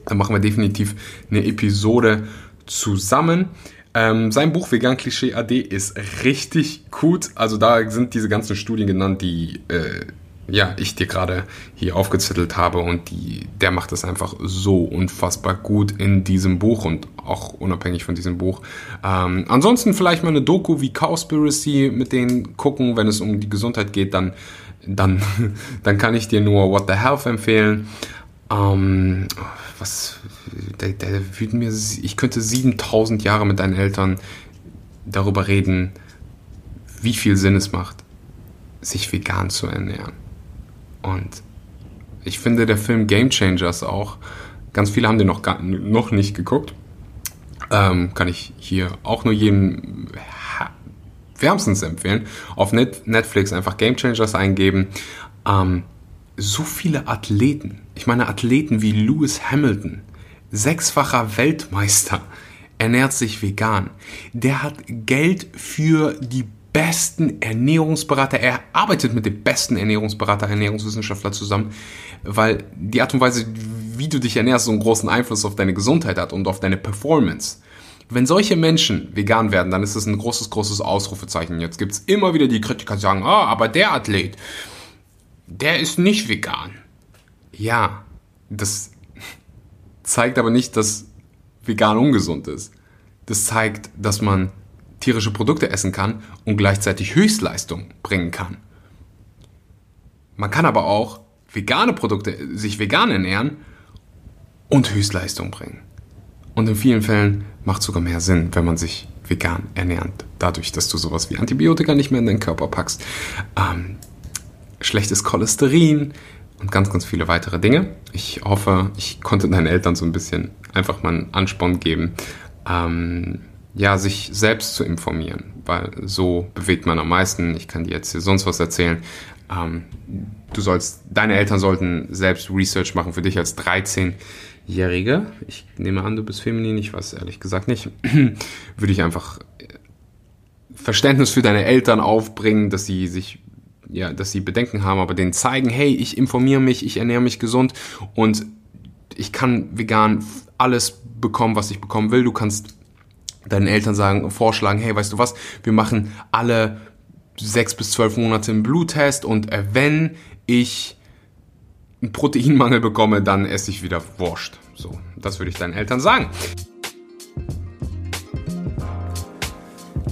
Dann 0.06 0.18
machen 0.18 0.34
wir 0.34 0.40
definitiv 0.40 0.94
eine 1.30 1.44
Episode 1.44 2.28
zusammen. 2.66 3.48
Ähm, 3.94 4.30
sein 4.30 4.52
Buch 4.52 4.70
Vegan 4.70 4.96
Klischee 4.96 5.34
AD 5.34 5.58
ist 5.58 5.94
richtig 6.22 6.90
gut. 6.90 7.30
Also 7.34 7.56
da 7.56 7.88
sind 7.90 8.14
diese 8.14 8.28
ganzen 8.28 8.54
Studien 8.54 8.86
genannt, 8.86 9.22
die 9.22 9.60
äh, 9.68 10.06
ja, 10.48 10.74
ich 10.78 10.94
dir 10.94 11.06
gerade 11.06 11.44
hier 11.74 11.96
aufgezettelt 11.96 12.56
habe 12.56 12.78
und 12.78 13.10
die, 13.10 13.46
der 13.60 13.70
macht 13.70 13.92
es 13.92 14.04
einfach 14.04 14.34
so 14.40 14.84
unfassbar 14.84 15.54
gut 15.54 15.92
in 15.98 16.22
diesem 16.24 16.58
Buch 16.58 16.84
und 16.84 17.08
auch 17.16 17.54
unabhängig 17.54 18.04
von 18.04 18.14
diesem 18.14 18.38
Buch. 18.38 18.62
Ähm, 19.02 19.44
ansonsten 19.48 19.92
vielleicht 19.92 20.22
mal 20.22 20.28
eine 20.28 20.42
Doku 20.42 20.80
wie 20.80 20.92
Cowspiracy 20.92 21.90
mit 21.92 22.12
denen 22.12 22.56
gucken, 22.56 22.96
wenn 22.96 23.08
es 23.08 23.20
um 23.20 23.40
die 23.40 23.50
Gesundheit 23.50 23.92
geht, 23.92 24.14
dann, 24.14 24.34
dann, 24.86 25.20
dann 25.82 25.98
kann 25.98 26.14
ich 26.14 26.28
dir 26.28 26.40
nur 26.40 26.70
What 26.70 26.84
the 26.88 26.94
Health 26.94 27.26
empfehlen. 27.26 27.88
Ähm, 28.48 29.26
was, 29.80 30.20
der, 30.80 30.90
der 30.90 31.40
würde 31.40 31.56
mir, 31.56 31.70
ich 31.70 32.16
könnte 32.16 32.40
7000 32.40 33.24
Jahre 33.24 33.46
mit 33.46 33.58
deinen 33.58 33.74
Eltern 33.74 34.16
darüber 35.04 35.48
reden, 35.48 35.92
wie 37.02 37.14
viel 37.14 37.36
Sinn 37.36 37.56
es 37.56 37.72
macht, 37.72 37.96
sich 38.80 39.12
vegan 39.12 39.50
zu 39.50 39.66
ernähren. 39.66 40.25
Und 41.06 41.42
ich 42.24 42.40
finde 42.40 42.66
der 42.66 42.76
Film 42.76 43.06
Game 43.06 43.30
Changers 43.30 43.84
auch, 43.84 44.18
ganz 44.72 44.90
viele 44.90 45.06
haben 45.06 45.18
den 45.18 45.28
noch, 45.28 45.42
gar, 45.42 45.62
noch 45.62 46.10
nicht 46.10 46.34
geguckt. 46.34 46.74
Ähm, 47.70 48.12
kann 48.14 48.28
ich 48.28 48.52
hier 48.58 48.90
auch 49.02 49.24
nur 49.24 49.32
jedem 49.32 50.08
wärmstens 51.38 51.82
empfehlen. 51.82 52.26
Auf 52.56 52.72
Netflix 52.72 53.52
einfach 53.52 53.76
Game 53.76 53.96
Changers 53.96 54.34
eingeben. 54.34 54.88
Ähm, 55.46 55.84
so 56.36 56.64
viele 56.64 57.06
Athleten, 57.08 57.82
ich 57.94 58.06
meine 58.06 58.28
Athleten 58.28 58.82
wie 58.82 58.92
Lewis 58.92 59.50
Hamilton, 59.50 60.02
sechsfacher 60.50 61.36
Weltmeister, 61.36 62.20
ernährt 62.78 63.12
sich 63.12 63.42
vegan. 63.42 63.90
Der 64.32 64.62
hat 64.62 64.74
Geld 64.86 65.46
für 65.56 66.14
die 66.20 66.44
besten 66.76 67.40
Ernährungsberater, 67.40 68.38
er 68.38 68.60
arbeitet 68.74 69.14
mit 69.14 69.24
dem 69.24 69.42
besten 69.42 69.78
Ernährungsberater, 69.78 70.46
Ernährungswissenschaftler 70.46 71.32
zusammen, 71.32 71.72
weil 72.22 72.64
die 72.76 73.00
Art 73.00 73.14
und 73.14 73.20
Weise, 73.20 73.46
wie 73.96 74.08
du 74.08 74.20
dich 74.20 74.36
ernährst, 74.36 74.66
so 74.66 74.72
einen 74.72 74.80
großen 74.80 75.08
Einfluss 75.08 75.46
auf 75.46 75.56
deine 75.56 75.72
Gesundheit 75.72 76.18
hat 76.18 76.34
und 76.34 76.46
auf 76.46 76.60
deine 76.60 76.76
Performance. 76.76 77.62
Wenn 78.10 78.26
solche 78.26 78.56
Menschen 78.56 79.08
vegan 79.16 79.52
werden, 79.52 79.70
dann 79.70 79.82
ist 79.82 79.96
das 79.96 80.04
ein 80.04 80.18
großes, 80.18 80.50
großes 80.50 80.82
Ausrufezeichen. 80.82 81.62
Jetzt 81.62 81.78
gibt 81.78 81.92
es 81.92 82.00
immer 82.00 82.34
wieder 82.34 82.46
die 82.46 82.60
Kritiker, 82.60 82.96
die 82.96 83.00
sagen, 83.00 83.22
ah, 83.22 83.46
aber 83.46 83.68
der 83.68 83.94
Athlet, 83.94 84.36
der 85.46 85.80
ist 85.80 85.98
nicht 85.98 86.28
vegan. 86.28 86.72
Ja, 87.52 88.04
das 88.50 88.90
zeigt 90.02 90.38
aber 90.38 90.50
nicht, 90.50 90.76
dass 90.76 91.06
vegan 91.64 91.96
ungesund 91.96 92.48
ist. 92.48 92.70
Das 93.24 93.46
zeigt, 93.46 93.88
dass 93.96 94.20
man 94.20 94.52
tierische 95.00 95.30
Produkte 95.30 95.70
essen 95.70 95.92
kann 95.92 96.22
und 96.44 96.56
gleichzeitig 96.56 97.14
Höchstleistung 97.14 97.86
bringen 98.02 98.30
kann. 98.30 98.56
Man 100.36 100.50
kann 100.50 100.66
aber 100.66 100.84
auch 100.84 101.20
vegane 101.50 101.92
Produkte, 101.92 102.56
sich 102.56 102.78
vegan 102.78 103.10
ernähren 103.10 103.56
und 104.68 104.94
Höchstleistung 104.94 105.50
bringen. 105.50 105.80
Und 106.54 106.68
in 106.68 106.76
vielen 106.76 107.02
Fällen 107.02 107.44
macht 107.64 107.82
sogar 107.82 108.02
mehr 108.02 108.20
Sinn, 108.20 108.48
wenn 108.52 108.64
man 108.64 108.76
sich 108.76 109.08
vegan 109.26 109.64
ernährt. 109.74 110.24
Dadurch, 110.38 110.72
dass 110.72 110.88
du 110.88 110.98
sowas 110.98 111.30
wie 111.30 111.38
Antibiotika 111.38 111.94
nicht 111.94 112.10
mehr 112.10 112.20
in 112.20 112.26
den 112.26 112.40
Körper 112.40 112.68
packst. 112.68 113.04
Ähm, 113.56 113.96
schlechtes 114.80 115.24
Cholesterin 115.24 116.12
und 116.58 116.72
ganz, 116.72 116.90
ganz 116.90 117.04
viele 117.04 117.28
weitere 117.28 117.58
Dinge. 117.58 117.88
Ich 118.12 118.40
hoffe, 118.44 118.90
ich 118.96 119.20
konnte 119.20 119.48
deinen 119.48 119.66
Eltern 119.66 119.96
so 119.96 120.04
ein 120.04 120.12
bisschen 120.12 120.50
einfach 120.72 121.02
mal 121.02 121.10
einen 121.10 121.34
Ansporn 121.34 121.80
geben, 121.80 122.14
ähm, 122.68 123.40
ja, 123.76 123.98
sich 123.98 124.30
selbst 124.32 124.74
zu 124.74 124.84
informieren, 124.84 125.52
weil 125.66 125.90
so 126.04 126.50
bewegt 126.54 126.86
man 126.86 126.98
am 126.98 127.08
meisten. 127.08 127.54
Ich 127.56 127.68
kann 127.68 127.84
dir 127.84 127.90
jetzt 127.90 128.12
hier 128.12 128.22
sonst 128.22 128.46
was 128.46 128.58
erzählen. 128.58 129.02
Ähm, 129.54 129.84
du 130.52 130.60
sollst, 130.62 131.02
deine 131.10 131.36
Eltern 131.36 131.58
sollten 131.58 132.08
selbst 132.10 132.50
Research 132.50 132.94
machen 132.94 133.12
für 133.12 133.20
dich 133.20 133.36
als 133.36 133.56
13-Jährige. 133.58 135.26
Ich 135.46 135.66
nehme 135.76 136.02
an, 136.02 136.16
du 136.16 136.24
bist 136.24 136.40
feminin, 136.40 136.78
ich 136.78 136.94
weiß 136.94 137.12
ehrlich 137.12 137.38
gesagt 137.38 137.68
nicht. 137.68 137.90
Würde 138.02 138.92
ich 138.92 139.02
einfach 139.02 139.40
Verständnis 140.74 141.30
für 141.30 141.42
deine 141.42 141.64
Eltern 141.64 142.00
aufbringen, 142.00 142.70
dass 142.70 142.86
sie 142.86 143.06
sich 143.06 143.40
ja, 143.88 144.12
dass 144.12 144.32
sie 144.32 144.40
Bedenken 144.40 144.82
haben, 144.82 144.98
aber 144.98 145.14
denen 145.14 145.32
zeigen, 145.32 145.68
hey, 145.68 145.94
ich 145.94 146.18
informiere 146.18 146.60
mich, 146.60 146.84
ich 146.84 146.96
ernähre 146.96 147.20
mich 147.20 147.38
gesund 147.38 147.72
und 148.16 148.44
ich 149.14 149.32
kann 149.32 149.78
vegan 149.78 150.24
alles 150.58 151.02
bekommen, 151.20 151.54
was 151.54 151.70
ich 151.70 151.80
bekommen 151.80 152.10
will. 152.10 152.24
Du 152.24 152.32
kannst 152.32 152.75
deinen 153.48 153.66
Eltern 153.66 153.94
sagen, 153.94 154.30
vorschlagen, 154.30 154.78
hey, 154.78 154.94
weißt 154.94 155.12
du 155.12 155.18
was, 155.18 155.34
wir 155.62 155.72
machen 155.72 156.12
alle 156.32 156.80
sechs 157.38 157.74
bis 157.74 157.90
zwölf 157.90 158.16
Monate 158.16 158.50
einen 158.50 158.62
Bluttest 158.62 159.24
und 159.24 159.52
äh, 159.52 159.64
wenn 159.72 160.16
ich 160.46 160.96
einen 162.02 162.12
Proteinmangel 162.12 162.80
bekomme, 162.80 163.22
dann 163.22 163.46
esse 163.46 163.70
ich 163.70 163.82
wieder 163.82 164.02
Wurst. 164.18 164.58
So, 164.74 164.98
das 165.16 165.38
würde 165.38 165.50
ich 165.50 165.56
deinen 165.56 165.72
Eltern 165.72 166.00
sagen. 166.00 166.30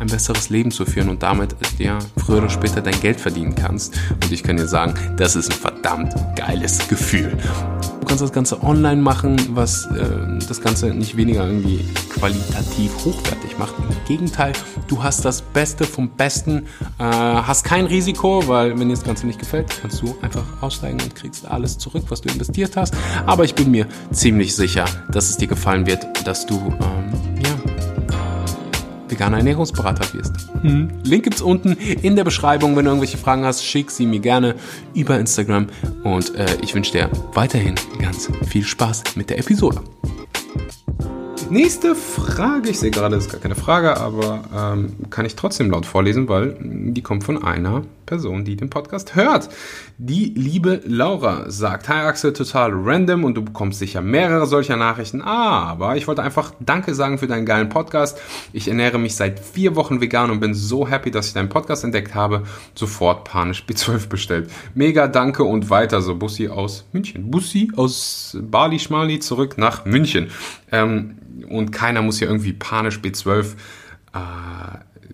ein 0.00 0.06
besseres 0.08 0.48
Leben 0.48 0.70
zu 0.70 0.84
führen 0.84 1.08
und 1.08 1.22
damit 1.22 1.54
ja 1.78 1.98
früher 2.16 2.38
oder 2.38 2.48
später 2.48 2.80
dein 2.80 2.98
Geld 3.00 3.20
verdienen 3.20 3.54
kannst. 3.54 3.94
Und 4.10 4.32
ich 4.32 4.42
kann 4.42 4.56
dir 4.56 4.66
sagen, 4.66 4.94
das 5.16 5.36
ist 5.36 5.50
ein 5.50 5.58
verdammt 5.58 6.14
geiles 6.36 6.88
Gefühl. 6.88 7.36
Du 8.00 8.06
kannst 8.06 8.22
das 8.22 8.32
Ganze 8.32 8.62
online 8.62 9.00
machen, 9.00 9.36
was 9.50 9.86
äh, 9.86 10.38
das 10.48 10.60
Ganze 10.60 10.86
nicht 10.86 11.16
weniger 11.16 11.46
irgendwie 11.46 11.84
qualitativ 12.08 12.92
hochwertig 13.04 13.58
macht. 13.58 13.74
Im 13.78 14.04
Gegenteil, 14.08 14.54
du 14.88 15.02
hast 15.02 15.24
das 15.24 15.42
Beste 15.42 15.84
vom 15.84 16.08
Besten, 16.08 16.66
äh, 16.98 17.04
hast 17.04 17.64
kein 17.64 17.84
Risiko, 17.86 18.42
weil 18.48 18.70
wenn 18.70 18.88
dir 18.88 18.94
das 18.94 19.04
Ganze 19.04 19.26
nicht 19.26 19.38
gefällt, 19.38 19.66
kannst 19.80 20.00
du 20.02 20.16
einfach 20.22 20.44
aussteigen 20.62 21.00
und 21.00 21.14
kriegst 21.14 21.46
alles 21.46 21.78
zurück, 21.78 22.04
was 22.08 22.22
du 22.22 22.30
investiert 22.30 22.76
hast. 22.76 22.94
Aber 23.26 23.44
ich 23.44 23.54
bin 23.54 23.70
mir 23.70 23.86
ziemlich 24.10 24.56
sicher, 24.56 24.86
dass 25.10 25.28
es 25.28 25.36
dir 25.36 25.46
gefallen 25.46 25.86
wird, 25.86 26.26
dass 26.26 26.46
du 26.46 26.56
ähm, 26.56 27.40
veganer 29.10 29.38
Ernährungsberater 29.38 30.12
wirst. 30.14 30.32
Hm. 30.62 30.90
Link 31.04 31.24
gibt's 31.24 31.42
unten 31.42 31.72
in 31.72 32.16
der 32.16 32.24
Beschreibung. 32.24 32.76
Wenn 32.76 32.84
du 32.84 32.90
irgendwelche 32.90 33.18
Fragen 33.18 33.44
hast, 33.44 33.64
schick 33.64 33.90
sie 33.90 34.06
mir 34.06 34.20
gerne 34.20 34.54
über 34.94 35.18
Instagram. 35.18 35.66
Und 36.04 36.34
äh, 36.34 36.46
ich 36.62 36.74
wünsche 36.74 36.92
dir 36.92 37.10
weiterhin 37.34 37.74
ganz 38.00 38.28
viel 38.48 38.64
Spaß 38.64 39.16
mit 39.16 39.30
der 39.30 39.38
Episode. 39.38 39.80
Nächste 41.50 41.96
Frage. 41.96 42.70
Ich 42.70 42.78
sehe 42.78 42.92
gerade, 42.92 43.16
das 43.16 43.26
ist 43.26 43.32
gar 43.32 43.40
keine 43.40 43.56
Frage, 43.56 43.96
aber 43.96 44.44
ähm, 44.56 45.10
kann 45.10 45.26
ich 45.26 45.34
trotzdem 45.34 45.68
laut 45.68 45.84
vorlesen, 45.84 46.28
weil 46.28 46.56
die 46.60 47.02
kommt 47.02 47.24
von 47.24 47.42
einer 47.42 47.82
Person, 48.10 48.44
die 48.44 48.56
den 48.56 48.70
Podcast 48.70 49.14
hört. 49.14 49.48
Die 49.96 50.32
liebe 50.36 50.80
Laura 50.84 51.48
sagt, 51.48 51.88
Hi 51.88 52.06
Axel, 52.06 52.32
total 52.32 52.72
random 52.72 53.24
und 53.24 53.34
du 53.34 53.42
bekommst 53.42 53.78
sicher 53.78 54.00
mehrere 54.00 54.46
solcher 54.46 54.76
Nachrichten, 54.76 55.22
aber 55.22 55.96
ich 55.96 56.08
wollte 56.08 56.22
einfach 56.22 56.52
Danke 56.58 56.94
sagen 56.94 57.18
für 57.18 57.28
deinen 57.28 57.46
geilen 57.46 57.68
Podcast. 57.68 58.20
Ich 58.52 58.66
ernähre 58.66 58.98
mich 58.98 59.14
seit 59.14 59.38
vier 59.38 59.76
Wochen 59.76 60.00
vegan 60.00 60.30
und 60.30 60.40
bin 60.40 60.54
so 60.54 60.88
happy, 60.88 61.12
dass 61.12 61.28
ich 61.28 61.34
deinen 61.34 61.48
Podcast 61.48 61.84
entdeckt 61.84 62.14
habe. 62.14 62.42
Sofort 62.74 63.24
panisch 63.24 63.64
B12 63.68 64.08
bestellt. 64.08 64.50
Mega 64.74 65.06
Danke 65.06 65.44
und 65.44 65.70
weiter 65.70 66.00
so. 66.00 66.16
Bussi 66.16 66.48
aus 66.48 66.86
München. 66.92 67.30
Bussi 67.30 67.70
aus 67.76 68.36
Bali 68.40 68.78
Schmali 68.80 69.20
zurück 69.20 69.56
nach 69.56 69.84
München. 69.84 70.30
Ähm, 70.72 71.18
und 71.48 71.72
keiner 71.72 72.02
muss 72.02 72.18
hier 72.18 72.28
irgendwie 72.28 72.52
panisch 72.52 72.98
B12 72.98 73.54
äh, 74.12 74.18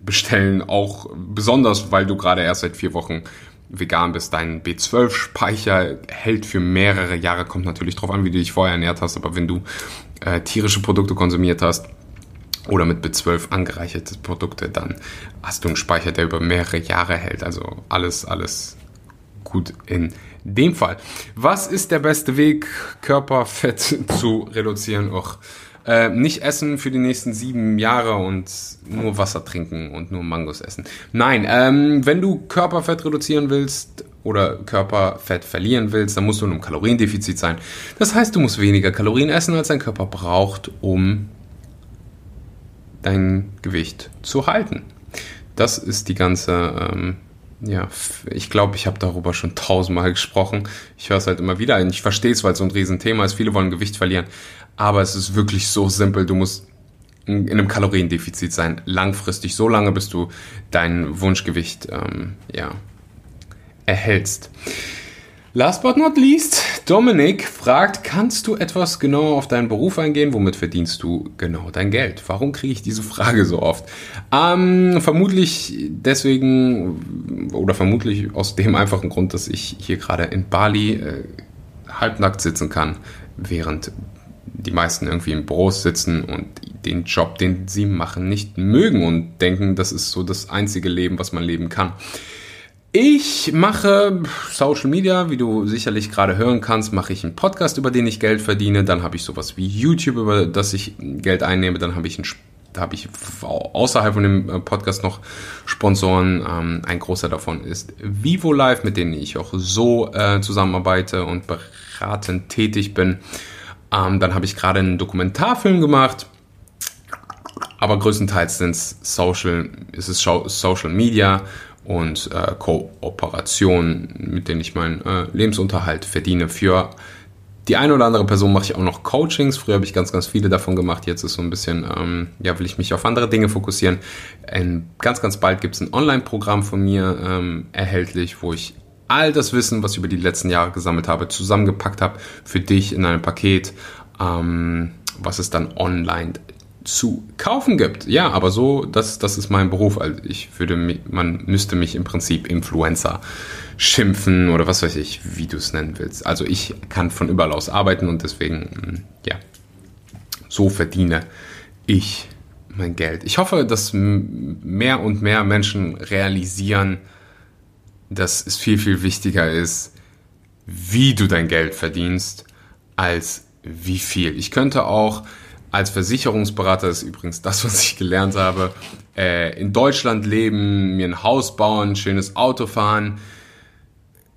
bestellen, 0.01 0.61
auch 0.61 1.09
besonders, 1.15 1.91
weil 1.91 2.05
du 2.05 2.17
gerade 2.17 2.41
erst 2.41 2.61
seit 2.61 2.77
vier 2.77 2.93
Wochen 2.93 3.23
vegan 3.69 4.13
bist. 4.13 4.33
Dein 4.33 4.63
B12-Speicher 4.63 5.97
hält 6.07 6.45
für 6.45 6.59
mehrere 6.59 7.15
Jahre, 7.15 7.45
kommt 7.45 7.65
natürlich 7.65 7.95
drauf 7.95 8.11
an, 8.11 8.23
wie 8.23 8.31
du 8.31 8.37
dich 8.37 8.51
vorher 8.51 8.73
ernährt 8.73 9.01
hast, 9.01 9.17
aber 9.17 9.35
wenn 9.35 9.47
du 9.47 9.61
äh, 10.21 10.41
tierische 10.41 10.81
Produkte 10.81 11.15
konsumiert 11.15 11.61
hast, 11.61 11.87
oder 12.67 12.85
mit 12.85 13.05
B12 13.05 13.49
angereicherte 13.49 14.17
Produkte, 14.17 14.69
dann 14.69 14.95
hast 15.41 15.63
du 15.63 15.69
einen 15.69 15.77
Speicher, 15.77 16.11
der 16.11 16.25
über 16.25 16.39
mehrere 16.39 16.77
Jahre 16.77 17.17
hält. 17.17 17.43
Also 17.43 17.83
alles, 17.89 18.25
alles 18.25 18.77
gut 19.43 19.73
in 19.85 20.13
dem 20.55 20.75
Fall. 20.75 20.97
Was 21.35 21.67
ist 21.67 21.91
der 21.91 21.99
beste 21.99 22.37
Weg, 22.37 22.65
Körperfett 23.01 23.79
zu 24.19 24.47
reduzieren? 24.53 25.11
Och, 25.11 25.37
äh, 25.85 26.09
nicht 26.09 26.41
essen 26.41 26.77
für 26.77 26.91
die 26.91 26.99
nächsten 26.99 27.33
sieben 27.33 27.79
Jahre 27.79 28.15
und 28.15 28.51
nur 28.89 29.17
Wasser 29.17 29.43
trinken 29.45 29.91
und 29.91 30.11
nur 30.11 30.23
Mangos 30.23 30.61
essen. 30.61 30.85
Nein, 31.13 31.45
ähm, 31.47 32.05
wenn 32.05 32.21
du 32.21 32.39
Körperfett 32.47 33.05
reduzieren 33.05 33.49
willst 33.49 34.03
oder 34.23 34.57
Körperfett 34.57 35.45
verlieren 35.45 35.93
willst, 35.93 36.17
dann 36.17 36.25
musst 36.25 36.41
du 36.41 36.45
in 36.45 36.51
einem 36.51 36.61
Kaloriendefizit 36.61 37.39
sein. 37.39 37.57
Das 37.99 38.13
heißt, 38.13 38.35
du 38.35 38.41
musst 38.41 38.59
weniger 38.59 38.91
Kalorien 38.91 39.29
essen, 39.29 39.55
als 39.55 39.69
dein 39.69 39.79
Körper 39.79 40.05
braucht, 40.05 40.71
um 40.81 41.29
dein 43.01 43.49
Gewicht 43.61 44.09
zu 44.21 44.47
halten. 44.47 44.83
Das 45.55 45.77
ist 45.77 46.09
die 46.09 46.15
ganze, 46.15 46.91
ähm, 46.91 47.15
ja, 47.61 47.87
ich 48.29 48.49
glaube, 48.49 48.75
ich 48.75 48.85
habe 48.85 48.99
darüber 48.99 49.33
schon 49.33 49.55
tausendmal 49.55 50.11
gesprochen. 50.11 50.67
Ich 50.97 51.09
höre 51.09 51.17
es 51.17 51.27
halt 51.27 51.39
immer 51.39 51.57
wieder. 51.57 51.83
Ich 51.87 52.01
verstehe 52.01 52.31
es, 52.31 52.43
weil 52.43 52.53
es 52.53 52.59
so 52.59 52.63
ein 52.63 52.71
Riesenthema 52.71 53.25
ist. 53.25 53.33
Viele 53.33 53.53
wollen 53.53 53.71
Gewicht 53.71 53.97
verlieren. 53.97 54.25
Aber 54.75 55.01
es 55.01 55.15
ist 55.15 55.33
wirklich 55.33 55.67
so 55.67 55.89
simpel. 55.89 56.25
Du 56.25 56.35
musst 56.35 56.67
in 57.25 57.49
einem 57.49 57.67
Kaloriendefizit 57.67 58.53
sein, 58.53 58.81
langfristig, 58.85 59.55
so 59.55 59.67
lange, 59.67 59.91
bis 59.91 60.07
du 60.07 60.29
dein 60.71 61.19
Wunschgewicht 61.19 61.87
ähm, 61.91 62.35
ja, 62.53 62.71
erhältst. 63.85 64.49
Last 65.53 65.81
but 65.81 65.97
not 65.97 66.17
least, 66.17 66.61
Dominik 66.85 67.47
fragt, 67.47 68.03
kannst 68.03 68.47
du 68.47 68.55
etwas 68.55 68.99
genauer 68.99 69.37
auf 69.37 69.47
deinen 69.47 69.69
Beruf 69.69 69.97
eingehen? 69.97 70.33
Womit 70.33 70.55
verdienst 70.55 71.01
du 71.01 71.31
genau 71.37 71.71
dein 71.71 71.89
Geld? 71.89 72.21
Warum 72.27 72.51
kriege 72.51 72.73
ich 72.73 72.81
diese 72.81 73.01
Frage 73.01 73.45
so 73.45 73.61
oft? 73.61 73.85
Ähm, 74.31 74.99
vermutlich 75.01 75.73
deswegen 75.89 77.49
oder 77.53 77.73
vermutlich 77.73 78.35
aus 78.35 78.55
dem 78.55 78.75
einfachen 78.75 79.09
Grund, 79.09 79.33
dass 79.33 79.47
ich 79.47 79.77
hier 79.79 79.97
gerade 79.97 80.23
in 80.25 80.49
Bali 80.49 80.93
äh, 80.93 81.23
halbnackt 81.89 82.41
sitzen 82.41 82.69
kann, 82.69 82.97
während 83.37 83.91
die 84.45 84.71
meisten 84.71 85.07
irgendwie 85.07 85.31
im 85.31 85.45
Büro 85.45 85.71
sitzen 85.71 86.23
und 86.23 86.47
den 86.85 87.03
Job, 87.05 87.37
den 87.37 87.67
sie 87.67 87.85
machen, 87.85 88.29
nicht 88.29 88.57
mögen 88.57 89.03
und 89.03 89.41
denken, 89.41 89.75
das 89.75 89.91
ist 89.91 90.11
so 90.11 90.23
das 90.23 90.49
einzige 90.49 90.89
Leben, 90.89 91.19
was 91.19 91.31
man 91.31 91.43
leben 91.43 91.69
kann. 91.69 91.93
Ich 92.93 93.51
mache 93.51 94.23
Social 94.49 94.89
Media, 94.89 95.29
wie 95.29 95.37
du 95.37 95.67
sicherlich 95.67 96.09
gerade 96.09 96.37
hören 96.37 96.61
kannst, 96.61 96.93
mache 96.93 97.11
ich 97.11 97.23
einen 97.23 97.35
Podcast, 97.35 97.77
über 97.77 97.91
den 97.91 98.07
ich 98.07 98.19
Geld 98.19 98.41
verdiene. 98.41 98.85
Dann 98.85 99.03
habe 99.03 99.17
ich 99.17 99.23
sowas 99.23 99.57
wie 99.57 99.67
YouTube, 99.67 100.15
über 100.15 100.45
das 100.45 100.73
ich 100.73 100.95
Geld 100.97 101.43
einnehme. 101.43 101.79
Dann 101.79 101.95
habe 101.95 102.07
ich, 102.07 102.17
einen, 102.17 102.27
habe 102.77 102.95
ich 102.95 103.09
außerhalb 103.41 104.13
von 104.13 104.23
dem 104.23 104.49
äh, 104.49 104.59
Podcast 104.61 105.03
noch 105.03 105.19
Sponsoren. 105.65 106.45
Ähm, 106.49 106.81
ein 106.87 106.99
großer 106.99 107.27
davon 107.27 107.65
ist 107.65 107.93
Vivo 107.99 108.53
Live, 108.53 108.85
mit 108.85 108.95
denen 108.95 109.13
ich 109.13 109.37
auch 109.37 109.49
so 109.53 110.13
äh, 110.13 110.39
zusammenarbeite 110.39 111.25
und 111.25 111.43
beratend 111.45 112.47
tätig 112.47 112.93
bin. 112.93 113.19
Ähm, 113.93 114.21
dann 114.21 114.33
habe 114.33 114.45
ich 114.45 114.55
gerade 114.55 114.79
einen 114.79 114.97
Dokumentarfilm 114.97 115.81
gemacht. 115.81 116.25
Aber 117.79 117.99
größtenteils 117.99 118.57
sind 118.57 118.71
es 118.71 118.97
Social, 119.01 119.69
ist 119.91 120.07
es 120.07 120.21
Social 120.21 120.89
Media 120.89 121.43
und 121.87 122.29
äh, 122.33 122.53
Kooperationen, 122.59 124.13
mit 124.17 124.49
denen 124.49 124.59
ich 124.59 124.75
meinen 124.75 125.01
äh, 125.05 125.25
Lebensunterhalt 125.31 126.03
verdiene. 126.03 126.49
Für 126.49 126.89
die 127.69 127.77
eine 127.77 127.93
oder 127.93 128.05
andere 128.05 128.25
Person 128.25 128.51
mache 128.51 128.65
ich 128.65 128.75
auch 128.75 128.81
noch 128.81 129.03
Coachings. 129.03 129.57
Früher 129.57 129.75
habe 129.75 129.85
ich 129.85 129.93
ganz, 129.93 130.11
ganz 130.11 130.27
viele 130.27 130.49
davon 130.49 130.75
gemacht. 130.75 131.05
Jetzt 131.05 131.23
ist 131.23 131.33
so 131.33 131.41
ein 131.41 131.49
bisschen, 131.49 131.85
ähm, 131.97 132.27
ja, 132.39 132.59
will 132.59 132.65
ich 132.65 132.77
mich 132.77 132.93
auf 132.93 133.05
andere 133.05 133.29
Dinge 133.29 133.47
fokussieren. 133.47 133.99
Ähm, 134.47 134.87
ganz, 134.99 135.21
ganz 135.21 135.37
bald 135.37 135.61
gibt 135.61 135.75
es 135.75 135.81
ein 135.81 135.93
Online-Programm 135.93 136.63
von 136.63 136.81
mir 136.81 137.17
ähm, 137.25 137.67
erhältlich, 137.71 138.41
wo 138.41 138.51
ich 138.51 138.73
all 139.07 139.31
das 139.31 139.53
Wissen, 139.53 139.81
was 139.81 139.93
ich 139.93 139.99
über 139.99 140.09
die 140.09 140.17
letzten 140.17 140.49
Jahre 140.49 140.71
gesammelt 140.71 141.07
habe, 141.07 141.29
zusammengepackt 141.29 142.01
habe 142.01 142.19
für 142.43 142.59
dich 142.59 142.93
in 142.93 143.05
einem 143.05 143.21
Paket, 143.21 143.73
ähm, 144.19 144.91
was 145.19 145.39
es 145.39 145.49
dann 145.49 145.77
online 145.77 146.33
zu 146.87 147.27
kaufen 147.35 147.77
gibt. 147.77 148.07
Ja, 148.07 148.31
aber 148.31 148.49
so, 148.49 148.85
das, 148.85 149.19
das 149.19 149.37
ist 149.37 149.49
mein 149.49 149.69
Beruf. 149.69 149.99
Also 149.99 150.21
ich 150.23 150.47
würde, 150.57 150.77
man 151.09 151.43
müsste 151.45 151.75
mich 151.75 151.95
im 151.95 152.05
Prinzip 152.05 152.47
Influencer 152.47 153.19
schimpfen 153.75 154.49
oder 154.49 154.67
was 154.67 154.83
weiß 154.83 154.95
ich, 154.95 155.19
wie 155.35 155.47
du 155.47 155.57
es 155.57 155.73
nennen 155.73 155.99
willst. 155.99 156.25
Also 156.25 156.45
ich 156.45 156.75
kann 156.87 157.11
von 157.11 157.27
überall 157.27 157.51
aus 157.51 157.67
arbeiten 157.67 158.07
und 158.07 158.23
deswegen, 158.23 158.59
mm, 158.59 159.03
ja, 159.27 159.35
so 160.47 160.69
verdiene 160.69 161.25
ich 161.87 162.29
mein 162.69 162.95
Geld. 162.95 163.25
Ich 163.25 163.37
hoffe, 163.37 163.65
dass 163.65 163.91
mehr 163.91 165.01
und 165.01 165.21
mehr 165.21 165.43
Menschen 165.43 165.95
realisieren, 165.95 166.99
dass 168.09 168.47
es 168.47 168.55
viel, 168.55 168.77
viel 168.77 169.01
wichtiger 169.03 169.51
ist, 169.51 169.91
wie 170.65 171.15
du 171.15 171.27
dein 171.27 171.49
Geld 171.49 171.75
verdienst, 171.75 172.45
als 172.95 173.43
wie 173.63 173.99
viel. 173.99 174.37
Ich 174.37 174.51
könnte 174.51 174.85
auch 174.85 175.23
als 175.77 175.91
Versicherungsberater, 175.91 176.89
ist 176.89 177.03
übrigens 177.03 177.43
das, 177.43 177.63
was 177.63 177.83
ich 177.83 177.97
gelernt 177.97 178.35
habe, 178.35 178.73
äh, 179.15 179.59
in 179.59 179.73
Deutschland 179.73 180.25
leben, 180.25 180.97
mir 180.97 181.07
ein 181.07 181.21
Haus 181.21 181.55
bauen, 181.55 181.95
schönes 181.95 182.35
Auto 182.35 182.65
fahren 182.65 183.19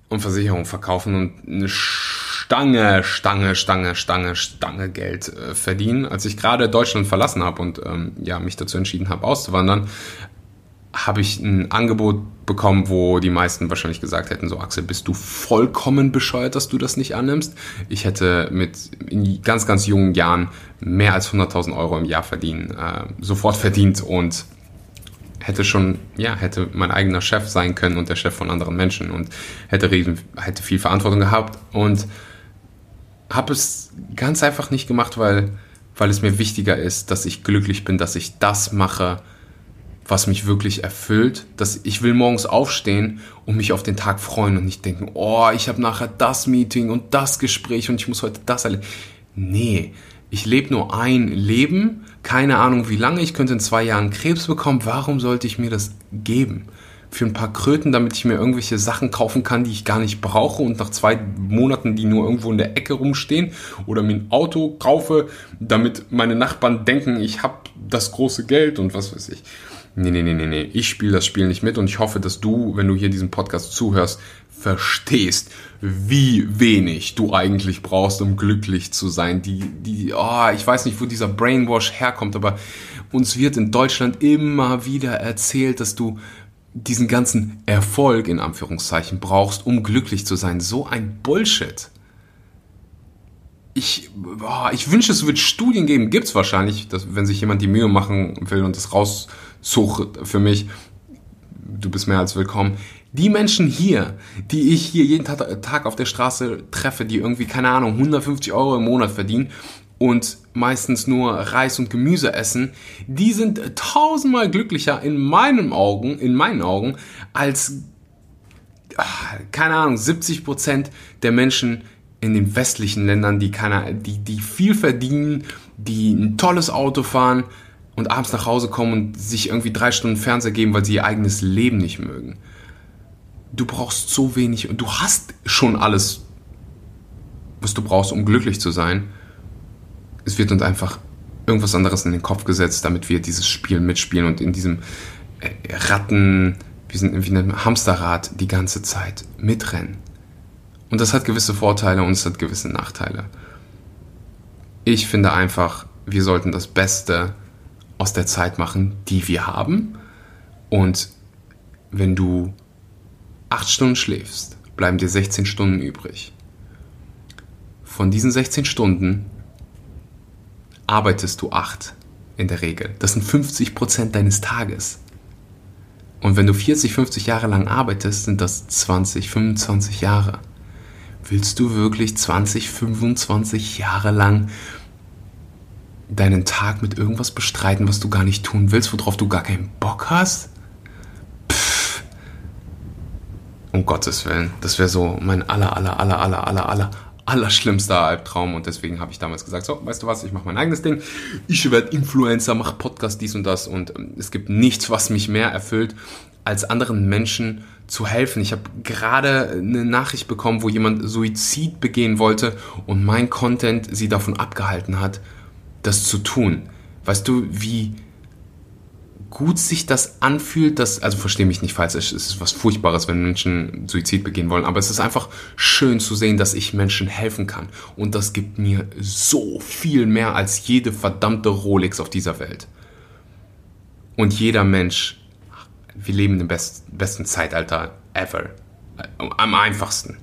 und 0.09 0.19
Versicherung 0.19 0.65
verkaufen 0.65 1.15
und 1.15 1.47
eine 1.47 1.67
Stange, 1.67 3.03
Stange, 3.03 3.55
Stange, 3.55 3.95
Stange, 3.95 4.35
Stange 4.35 4.89
Geld 4.89 5.29
äh, 5.29 5.55
verdienen. 5.55 6.05
Als 6.05 6.25
ich 6.25 6.37
gerade 6.37 6.69
Deutschland 6.69 7.07
verlassen 7.07 7.43
habe 7.43 7.59
und 7.63 7.81
ähm, 7.83 8.11
ja, 8.21 8.37
mich 8.37 8.55
dazu 8.55 8.77
entschieden 8.77 9.09
habe, 9.09 9.25
auszuwandern, 9.25 9.87
habe 10.93 11.21
ich 11.21 11.39
ein 11.39 11.71
Angebot 11.71 12.45
bekommen, 12.45 12.89
wo 12.89 13.19
die 13.19 13.29
meisten 13.29 13.69
wahrscheinlich 13.69 14.01
gesagt 14.01 14.29
hätten, 14.29 14.49
so 14.49 14.59
Axel, 14.59 14.83
bist 14.83 15.07
du 15.07 15.13
vollkommen 15.13 16.11
bescheuert, 16.11 16.55
dass 16.55 16.67
du 16.67 16.77
das 16.77 16.97
nicht 16.97 17.15
annimmst? 17.15 17.55
Ich 17.87 18.05
hätte 18.05 18.49
mit 18.51 18.77
in 19.09 19.41
ganz, 19.41 19.65
ganz 19.65 19.87
jungen 19.87 20.13
Jahren 20.13 20.49
mehr 20.81 21.13
als 21.13 21.31
100.000 21.31 21.77
Euro 21.77 21.97
im 21.97 22.05
Jahr 22.05 22.23
verdienen, 22.23 22.71
äh, 22.71 23.05
sofort 23.21 23.55
verdient 23.55 24.01
und 24.01 24.45
hätte 25.39 25.63
schon, 25.63 25.99
ja, 26.17 26.35
hätte 26.35 26.69
mein 26.73 26.91
eigener 26.91 27.21
Chef 27.21 27.47
sein 27.47 27.75
können 27.75 27.97
und 27.97 28.09
der 28.09 28.15
Chef 28.15 28.33
von 28.33 28.49
anderen 28.49 28.75
Menschen 28.75 29.11
und 29.11 29.29
hätte, 29.67 29.91
riesen, 29.91 30.19
hätte 30.37 30.63
viel 30.63 30.79
Verantwortung 30.79 31.19
gehabt 31.19 31.57
und 31.71 32.07
habe 33.29 33.53
es 33.53 33.91
ganz 34.15 34.43
einfach 34.43 34.71
nicht 34.71 34.87
gemacht, 34.87 35.17
weil, 35.17 35.51
weil 35.95 36.09
es 36.09 36.21
mir 36.21 36.37
wichtiger 36.37 36.77
ist, 36.77 37.11
dass 37.11 37.25
ich 37.25 37.43
glücklich 37.43 37.85
bin, 37.85 37.97
dass 37.97 38.15
ich 38.15 38.37
das 38.39 38.71
mache, 38.71 39.21
was 40.05 40.27
mich 40.27 40.45
wirklich 40.45 40.83
erfüllt, 40.83 41.45
dass 41.57 41.79
ich 41.83 42.01
will 42.01 42.13
morgens 42.13 42.45
aufstehen 42.45 43.21
und 43.45 43.55
mich 43.55 43.71
auf 43.71 43.83
den 43.83 43.95
Tag 43.95 44.19
freuen 44.19 44.57
und 44.57 44.65
nicht 44.65 44.83
denken, 44.83 45.11
oh, 45.13 45.49
ich 45.55 45.69
habe 45.69 45.81
nachher 45.81 46.07
das 46.07 46.47
Meeting 46.47 46.89
und 46.89 47.13
das 47.13 47.39
Gespräch 47.39 47.89
und 47.89 47.95
ich 48.01 48.07
muss 48.07 48.23
heute 48.23 48.41
das 48.45 48.65
erleben. 48.65 48.83
Nee, 49.35 49.93
ich 50.31 50.45
lebe 50.45 50.73
nur 50.73 50.97
ein 50.97 51.27
Leben, 51.27 52.05
keine 52.23 52.57
Ahnung 52.57 52.87
wie 52.89 52.95
lange, 52.95 53.21
ich 53.21 53.33
könnte 53.33 53.53
in 53.53 53.59
zwei 53.59 53.83
Jahren 53.83 54.11
Krebs 54.11 54.47
bekommen, 54.47 54.79
warum 54.85 55.19
sollte 55.19 55.45
ich 55.45 55.59
mir 55.59 55.69
das 55.69 55.91
geben? 56.13 56.67
Für 57.09 57.25
ein 57.25 57.33
paar 57.33 57.51
Kröten, 57.51 57.91
damit 57.91 58.13
ich 58.13 58.23
mir 58.23 58.35
irgendwelche 58.35 58.79
Sachen 58.79 59.11
kaufen 59.11 59.43
kann, 59.43 59.65
die 59.65 59.71
ich 59.71 59.83
gar 59.83 59.99
nicht 59.99 60.21
brauche 60.21 60.63
und 60.63 60.79
nach 60.79 60.89
zwei 60.89 61.19
Monaten 61.37 61.97
die 61.97 62.05
nur 62.05 62.23
irgendwo 62.23 62.49
in 62.49 62.57
der 62.57 62.77
Ecke 62.77 62.93
rumstehen 62.93 63.51
oder 63.85 64.01
mir 64.01 64.13
ein 64.13 64.27
Auto 64.29 64.69
kaufe, 64.79 65.27
damit 65.59 66.05
meine 66.11 66.35
Nachbarn 66.35 66.85
denken, 66.85 67.19
ich 67.19 67.43
habe 67.43 67.55
das 67.89 68.13
große 68.13 68.45
Geld 68.45 68.79
und 68.79 68.93
was 68.93 69.13
weiß 69.13 69.27
ich. 69.29 69.43
Nee, 69.95 70.11
nee, 70.11 70.23
nee, 70.23 70.33
nee, 70.33 70.47
nee. 70.47 70.69
Ich 70.73 70.87
spiele 70.87 71.11
das 71.11 71.25
Spiel 71.25 71.47
nicht 71.47 71.63
mit 71.63 71.77
und 71.77 71.89
ich 71.89 71.99
hoffe, 71.99 72.19
dass 72.19 72.39
du, 72.39 72.75
wenn 72.77 72.87
du 72.87 72.95
hier 72.95 73.09
diesen 73.09 73.29
Podcast 73.29 73.73
zuhörst, 73.73 74.19
verstehst, 74.61 75.51
wie 75.81 76.47
wenig 76.59 77.15
du 77.15 77.33
eigentlich 77.33 77.81
brauchst, 77.81 78.21
um 78.21 78.37
glücklich 78.37 78.93
zu 78.93 79.09
sein. 79.09 79.41
Die, 79.41 79.59
die, 79.59 80.13
oh, 80.13 80.49
ich 80.55 80.65
weiß 80.65 80.85
nicht, 80.85 81.01
wo 81.01 81.05
dieser 81.05 81.27
Brainwash 81.27 81.91
herkommt, 81.93 82.35
aber 82.35 82.57
uns 83.11 83.37
wird 83.37 83.57
in 83.57 83.71
Deutschland 83.71 84.23
immer 84.23 84.85
wieder 84.85 85.13
erzählt, 85.13 85.79
dass 85.79 85.95
du 85.95 86.19
diesen 86.73 87.07
ganzen 87.07 87.61
Erfolg 87.65 88.27
in 88.27 88.39
Anführungszeichen 88.39 89.19
brauchst, 89.19 89.65
um 89.65 89.83
glücklich 89.83 90.25
zu 90.25 90.35
sein. 90.35 90.61
So 90.61 90.85
ein 90.85 91.19
Bullshit. 91.21 91.89
Ich, 93.73 94.09
oh, 94.41 94.67
ich 94.71 94.91
wünsche, 94.91 95.11
es 95.11 95.25
wird 95.25 95.39
Studien 95.39 95.85
geben, 95.85 96.09
gibt 96.09 96.25
es 96.25 96.35
wahrscheinlich, 96.35 96.87
dass, 96.87 97.15
wenn 97.15 97.25
sich 97.25 97.41
jemand 97.41 97.61
die 97.61 97.67
Mühe 97.67 97.87
machen 97.87 98.37
will 98.49 98.63
und 98.63 98.75
das 98.75 98.93
raussucht 99.61 100.19
für 100.23 100.39
mich, 100.39 100.67
du 101.53 101.89
bist 101.89 102.07
mehr 102.07 102.19
als 102.19 102.35
willkommen. 102.35 102.77
Die 103.13 103.29
Menschen 103.29 103.67
hier, 103.67 104.17
die 104.51 104.73
ich 104.73 104.85
hier 104.85 105.03
jeden 105.03 105.25
Tag 105.25 105.85
auf 105.85 105.95
der 105.95 106.05
Straße 106.05 106.63
treffe, 106.71 107.05
die 107.05 107.17
irgendwie, 107.17 107.45
keine 107.45 107.69
Ahnung, 107.69 107.93
150 107.93 108.53
Euro 108.53 108.77
im 108.77 108.85
Monat 108.85 109.11
verdienen 109.11 109.49
und 109.97 110.37
meistens 110.53 111.07
nur 111.07 111.33
Reis 111.33 111.77
und 111.77 111.89
Gemüse 111.89 112.33
essen, 112.33 112.71
die 113.07 113.33
sind 113.33 113.75
tausendmal 113.75 114.49
glücklicher 114.49 115.01
in 115.01 115.17
meinen 115.17 115.73
Augen, 115.73 116.17
in 116.19 116.33
meinen 116.33 116.61
Augen, 116.61 116.95
als, 117.33 117.83
ah, 118.95 119.03
keine 119.51 119.75
Ahnung, 119.75 119.97
70 119.97 120.45
Prozent 120.45 120.89
der 121.21 121.33
Menschen 121.33 121.83
in 122.21 122.33
den 122.33 122.55
westlichen 122.55 123.05
Ländern, 123.05 123.39
die, 123.39 123.51
keine, 123.51 123.93
die, 123.93 124.19
die 124.19 124.39
viel 124.39 124.73
verdienen, 124.73 125.43
die 125.75 126.13
ein 126.13 126.37
tolles 126.37 126.69
Auto 126.69 127.03
fahren 127.03 127.43
und 127.95 128.11
abends 128.11 128.31
nach 128.31 128.45
Hause 128.45 128.69
kommen 128.69 128.93
und 128.93 129.19
sich 129.19 129.49
irgendwie 129.49 129.71
drei 129.71 129.91
Stunden 129.91 130.17
Fernseher 130.17 130.51
geben, 130.51 130.73
weil 130.73 130.85
sie 130.85 130.95
ihr 130.95 131.05
eigenes 131.05 131.41
Leben 131.41 131.77
nicht 131.77 131.99
mögen 131.99 132.37
du 133.51 133.65
brauchst 133.65 134.09
so 134.09 134.35
wenig 134.35 134.69
und 134.69 134.79
du 134.79 134.87
hast 134.87 135.33
schon 135.45 135.75
alles, 135.75 136.21
was 137.59 137.73
du 137.73 137.81
brauchst, 137.81 138.11
um 138.11 138.25
glücklich 138.25 138.59
zu 138.59 138.71
sein. 138.71 139.09
Es 140.25 140.37
wird 140.37 140.51
uns 140.51 140.61
einfach 140.61 140.99
irgendwas 141.45 141.75
anderes 141.75 142.05
in 142.05 142.11
den 142.11 142.21
Kopf 142.21 142.43
gesetzt, 142.43 142.85
damit 142.85 143.09
wir 143.09 143.21
dieses 143.21 143.47
Spiel 143.47 143.79
mitspielen 143.79 144.25
und 144.25 144.41
in 144.41 144.53
diesem 144.53 144.79
äh, 145.39 145.49
Ratten, 145.75 146.55
wir 146.87 146.99
sind 146.99 147.25
wie 147.25 147.35
ein 147.35 147.65
Hamsterrad 147.65 148.39
die 148.39 148.47
ganze 148.47 148.81
Zeit 148.81 149.25
mitrennen. 149.37 149.97
Und 150.89 151.01
das 151.01 151.13
hat 151.13 151.25
gewisse 151.25 151.53
Vorteile 151.53 152.03
und 152.03 152.11
es 152.11 152.25
hat 152.25 152.37
gewisse 152.37 152.69
Nachteile. 152.69 153.25
Ich 154.83 155.07
finde 155.07 155.33
einfach, 155.33 155.85
wir 156.05 156.23
sollten 156.23 156.51
das 156.51 156.67
Beste 156.67 157.33
aus 158.01 158.13
der 158.13 158.25
Zeit 158.25 158.57
machen, 158.57 158.95
die 159.07 159.27
wir 159.27 159.45
haben. 159.45 159.93
Und 160.71 161.09
wenn 161.91 162.15
du 162.15 162.51
acht 163.49 163.69
Stunden 163.69 163.95
schläfst, 163.95 164.57
bleiben 164.75 164.97
dir 164.97 165.07
16 165.07 165.45
Stunden 165.45 165.79
übrig. 165.79 166.33
Von 167.83 168.09
diesen 168.09 168.31
16 168.31 168.65
Stunden 168.65 169.27
arbeitest 170.87 171.43
du 171.43 171.51
acht 171.51 171.93
in 172.37 172.47
der 172.47 172.63
Regel. 172.63 172.89
Das 172.97 173.13
sind 173.13 173.21
50 173.21 173.75
Prozent 173.75 174.15
deines 174.15 174.41
Tages. 174.41 174.99
Und 176.21 176.37
wenn 176.37 176.47
du 176.47 176.55
40, 176.55 176.93
50 176.93 177.27
Jahre 177.27 177.45
lang 177.45 177.67
arbeitest, 177.67 178.25
sind 178.25 178.41
das 178.41 178.67
20, 178.67 179.29
25 179.29 180.01
Jahre. 180.01 180.39
Willst 181.29 181.59
du 181.59 181.75
wirklich 181.75 182.17
20, 182.17 182.71
25 182.71 183.77
Jahre 183.77 184.09
lang 184.09 184.49
deinen 186.11 186.45
Tag 186.45 186.81
mit 186.81 186.97
irgendwas 186.97 187.31
bestreiten, 187.31 187.87
was 187.87 187.99
du 187.99 188.09
gar 188.09 188.23
nicht 188.23 188.43
tun 188.43 188.71
willst, 188.71 188.91
worauf 188.93 189.17
du 189.17 189.27
gar 189.27 189.43
keinen 189.43 189.69
Bock 189.79 190.09
hast? 190.09 190.49
Um 193.71 193.85
Gottes 193.85 194.25
Willen. 194.25 194.51
Das 194.59 194.77
wäre 194.77 194.89
so 194.89 195.17
mein 195.21 195.47
aller, 195.49 195.75
aller, 195.77 195.99
aller, 195.99 196.19
aller, 196.19 196.47
aller, 196.47 196.69
aller, 196.69 196.91
aller 197.25 197.49
schlimmster 197.49 198.01
Albtraum. 198.01 198.53
Und 198.53 198.65
deswegen 198.65 198.99
habe 198.99 199.13
ich 199.13 199.19
damals 199.19 199.45
gesagt, 199.45 199.65
so, 199.65 199.79
weißt 199.85 200.03
du 200.03 200.07
was, 200.07 200.25
ich 200.25 200.33
mache 200.33 200.45
mein 200.45 200.57
eigenes 200.57 200.81
Ding. 200.81 201.01
Ich 201.47 201.71
werde 201.71 201.87
Influencer, 201.89 202.53
mache 202.53 202.75
Podcast, 202.75 203.21
dies 203.21 203.33
und 203.33 203.45
das. 203.45 203.67
Und 203.67 203.97
ähm, 203.97 204.13
es 204.17 204.31
gibt 204.31 204.49
nichts, 204.49 204.89
was 204.89 205.09
mich 205.09 205.29
mehr 205.29 205.47
erfüllt, 205.47 205.95
als 206.43 206.65
anderen 206.69 207.07
Menschen 207.07 207.63
zu 207.87 208.05
helfen. 208.05 208.41
Ich 208.41 208.51
habe 208.51 208.63
gerade 208.83 209.51
eine 209.51 209.85
Nachricht 209.85 210.27
bekommen, 210.27 210.61
wo 210.63 210.69
jemand 210.69 211.09
Suizid 211.09 211.79
begehen 211.79 212.19
wollte 212.19 212.57
und 212.87 213.05
mein 213.05 213.29
Content 213.29 213.95
sie 213.95 214.09
davon 214.09 214.37
abgehalten 214.37 214.99
hat, 214.99 215.21
das 215.81 216.05
zu 216.05 216.19
tun. 216.19 216.69
Weißt 217.05 217.27
du, 217.27 217.47
wie 217.49 217.95
gut 219.31 219.57
sich 219.57 219.85
das 219.85 220.21
anfühlt, 220.21 220.77
dass, 220.77 221.01
also 221.01 221.17
verstehe 221.17 221.45
mich 221.45 221.61
nicht 221.61 221.73
falsch, 221.73 221.95
es 221.95 222.11
ist 222.11 222.41
was 222.41 222.51
Furchtbares, 222.51 223.07
wenn 223.07 223.23
Menschen 223.23 223.87
Suizid 223.87 224.23
begehen 224.23 224.49
wollen, 224.49 224.65
aber 224.65 224.77
es 224.77 224.91
ist 224.91 224.99
einfach 224.99 225.29
schön 225.55 225.99
zu 225.99 226.15
sehen, 226.15 226.37
dass 226.37 226.53
ich 226.53 226.73
Menschen 226.73 227.07
helfen 227.07 227.47
kann. 227.47 227.69
Und 227.95 228.13
das 228.13 228.33
gibt 228.33 228.59
mir 228.59 228.87
so 228.99 229.59
viel 229.59 230.05
mehr 230.05 230.35
als 230.35 230.67
jede 230.67 230.91
verdammte 230.91 231.49
Rolex 231.49 231.99
auf 231.99 232.09
dieser 232.09 232.39
Welt. 232.39 232.67
Und 234.17 234.33
jeder 234.33 234.65
Mensch, 234.65 235.17
wir 235.95 236.13
leben 236.13 236.39
im 236.39 236.47
best, 236.47 236.83
besten 236.95 237.25
Zeitalter 237.25 237.95
ever. 238.13 238.49
Am 239.17 239.55
einfachsten. 239.55 240.17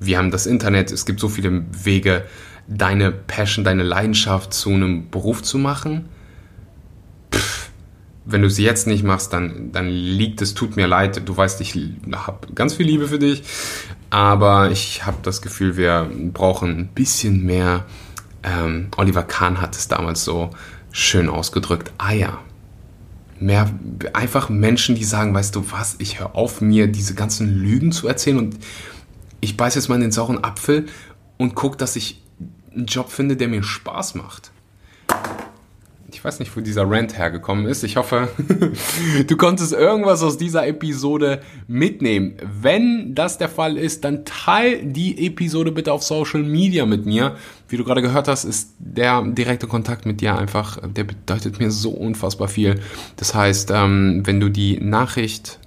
Wir 0.00 0.16
haben 0.16 0.30
das 0.30 0.46
Internet, 0.46 0.92
es 0.92 1.04
gibt 1.04 1.18
so 1.18 1.28
viele 1.28 1.64
Wege, 1.84 2.24
deine 2.68 3.10
Passion, 3.10 3.64
deine 3.64 3.82
Leidenschaft 3.82 4.52
zu 4.52 4.70
einem 4.70 5.10
Beruf 5.10 5.42
zu 5.42 5.58
machen 5.58 6.08
wenn 8.30 8.42
du 8.42 8.46
es 8.46 8.58
jetzt 8.58 8.86
nicht 8.86 9.04
machst, 9.04 9.32
dann, 9.32 9.72
dann 9.72 9.88
liegt 9.88 10.42
es, 10.42 10.52
tut 10.52 10.76
mir 10.76 10.86
leid, 10.86 11.26
du 11.26 11.34
weißt, 11.34 11.62
ich 11.62 11.74
habe 12.12 12.52
ganz 12.54 12.74
viel 12.74 12.84
Liebe 12.84 13.08
für 13.08 13.18
dich, 13.18 13.42
aber 14.10 14.70
ich 14.70 15.06
habe 15.06 15.16
das 15.22 15.40
Gefühl, 15.40 15.78
wir 15.78 16.10
brauchen 16.34 16.78
ein 16.78 16.88
bisschen 16.88 17.46
mehr, 17.46 17.86
ähm, 18.42 18.88
Oliver 18.98 19.22
Kahn 19.22 19.62
hat 19.62 19.74
es 19.76 19.88
damals 19.88 20.24
so 20.24 20.50
schön 20.92 21.30
ausgedrückt, 21.30 21.92
Eier. 21.96 22.38
Mehr, 23.40 23.70
einfach 24.12 24.50
Menschen, 24.50 24.94
die 24.94 25.04
sagen, 25.04 25.32
weißt 25.32 25.56
du 25.56 25.64
was, 25.70 25.96
ich 25.98 26.20
höre 26.20 26.36
auf, 26.36 26.60
mir 26.60 26.86
diese 26.86 27.14
ganzen 27.14 27.48
Lügen 27.48 27.92
zu 27.92 28.08
erzählen 28.08 28.36
und 28.36 28.58
ich 29.40 29.56
beiß 29.56 29.74
jetzt 29.74 29.88
mal 29.88 29.94
in 29.94 30.02
den 30.02 30.12
sauren 30.12 30.44
Apfel 30.44 30.84
und 31.38 31.54
guck, 31.54 31.78
dass 31.78 31.96
ich 31.96 32.20
einen 32.78 32.86
Job 32.86 33.10
finde, 33.10 33.36
der 33.36 33.48
mir 33.48 33.62
Spaß 33.62 34.14
macht 34.14 34.50
ich 36.18 36.24
weiß 36.24 36.38
nicht, 36.38 36.56
wo 36.56 36.60
dieser 36.60 36.90
Rant 36.90 37.18
hergekommen 37.18 37.66
ist. 37.66 37.84
Ich 37.84 37.96
hoffe, 37.96 38.28
du 39.26 39.36
konntest 39.36 39.72
irgendwas 39.72 40.22
aus 40.22 40.38
dieser 40.38 40.66
Episode 40.66 41.42
mitnehmen. 41.66 42.34
Wenn 42.42 43.14
das 43.14 43.38
der 43.38 43.48
Fall 43.48 43.76
ist, 43.76 44.04
dann 44.04 44.24
teil 44.24 44.82
die 44.82 45.26
Episode 45.26 45.70
bitte 45.70 45.92
auf 45.92 46.02
Social 46.02 46.42
Media 46.42 46.86
mit 46.86 47.04
mir. 47.04 47.36
Wie 47.68 47.76
du 47.76 47.84
gerade 47.84 48.00
gehört 48.02 48.26
hast, 48.26 48.44
ist 48.44 48.74
der 48.78 49.22
direkte 49.22 49.66
Kontakt 49.66 50.06
mit 50.06 50.20
dir 50.20 50.36
einfach, 50.36 50.78
der 50.82 51.04
bedeutet 51.04 51.60
mir 51.60 51.70
so 51.70 51.90
unfassbar 51.90 52.48
viel. 52.48 52.80
Das 53.16 53.34
heißt, 53.34 53.70
ähm, 53.74 54.22
wenn 54.24 54.40
du 54.40 54.48
die 54.48 54.80
Nachricht 54.80 55.60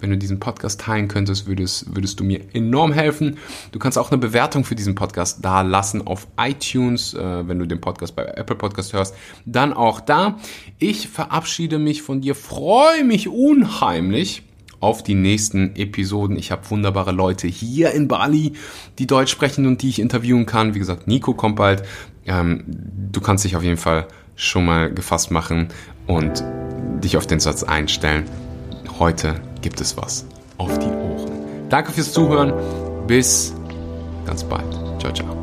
wenn 0.00 0.10
du 0.10 0.18
diesen 0.18 0.38
Podcast 0.38 0.80
teilen 0.80 1.08
könntest, 1.08 1.46
würdest, 1.46 1.94
würdest 1.94 2.20
du 2.20 2.24
mir 2.24 2.40
enorm 2.52 2.92
helfen. 2.92 3.38
Du 3.72 3.78
kannst 3.78 3.98
auch 3.98 4.10
eine 4.10 4.18
Bewertung 4.18 4.64
für 4.64 4.74
diesen 4.74 4.94
Podcast 4.94 5.44
da 5.44 5.62
lassen 5.62 6.06
auf 6.06 6.28
iTunes, 6.38 7.14
äh, 7.14 7.48
wenn 7.48 7.58
du 7.58 7.66
den 7.66 7.80
Podcast 7.80 8.14
bei 8.14 8.24
Apple 8.24 8.56
Podcast 8.56 8.92
hörst. 8.92 9.14
Dann 9.44 9.72
auch 9.72 10.00
da. 10.00 10.38
Ich 10.78 11.08
verabschiede 11.08 11.78
mich 11.78 12.02
von 12.02 12.20
dir, 12.20 12.34
freue 12.34 13.04
mich 13.04 13.28
unheimlich 13.28 14.42
auf 14.80 15.02
die 15.02 15.14
nächsten 15.14 15.74
Episoden. 15.74 16.36
Ich 16.36 16.52
habe 16.52 16.68
wunderbare 16.70 17.12
Leute 17.12 17.48
hier 17.48 17.92
in 17.92 18.06
Bali, 18.06 18.52
die 18.98 19.06
Deutsch 19.06 19.32
sprechen 19.32 19.66
und 19.66 19.82
die 19.82 19.88
ich 19.88 19.98
interviewen 19.98 20.46
kann. 20.46 20.74
Wie 20.74 20.78
gesagt, 20.78 21.08
Nico 21.08 21.34
kommt 21.34 21.56
bald. 21.56 21.82
Ähm, 22.26 22.64
du 22.66 23.20
kannst 23.20 23.44
dich 23.44 23.56
auf 23.56 23.62
jeden 23.62 23.76
Fall 23.76 24.06
schon 24.36 24.64
mal 24.64 24.92
gefasst 24.92 25.32
machen 25.32 25.68
und 26.06 26.44
dich 27.02 27.16
auf 27.16 27.26
den 27.26 27.40
Satz 27.40 27.64
einstellen. 27.64 28.24
Heute 28.98 29.40
gibt 29.60 29.80
es 29.80 29.96
was 29.96 30.24
auf 30.56 30.78
die 30.78 30.86
Ohren. 30.86 31.68
Danke 31.68 31.92
fürs 31.92 32.12
Zuhören. 32.12 32.52
Bis 33.06 33.54
ganz 34.26 34.44
bald. 34.44 34.72
Ciao, 35.00 35.12
ciao. 35.12 35.37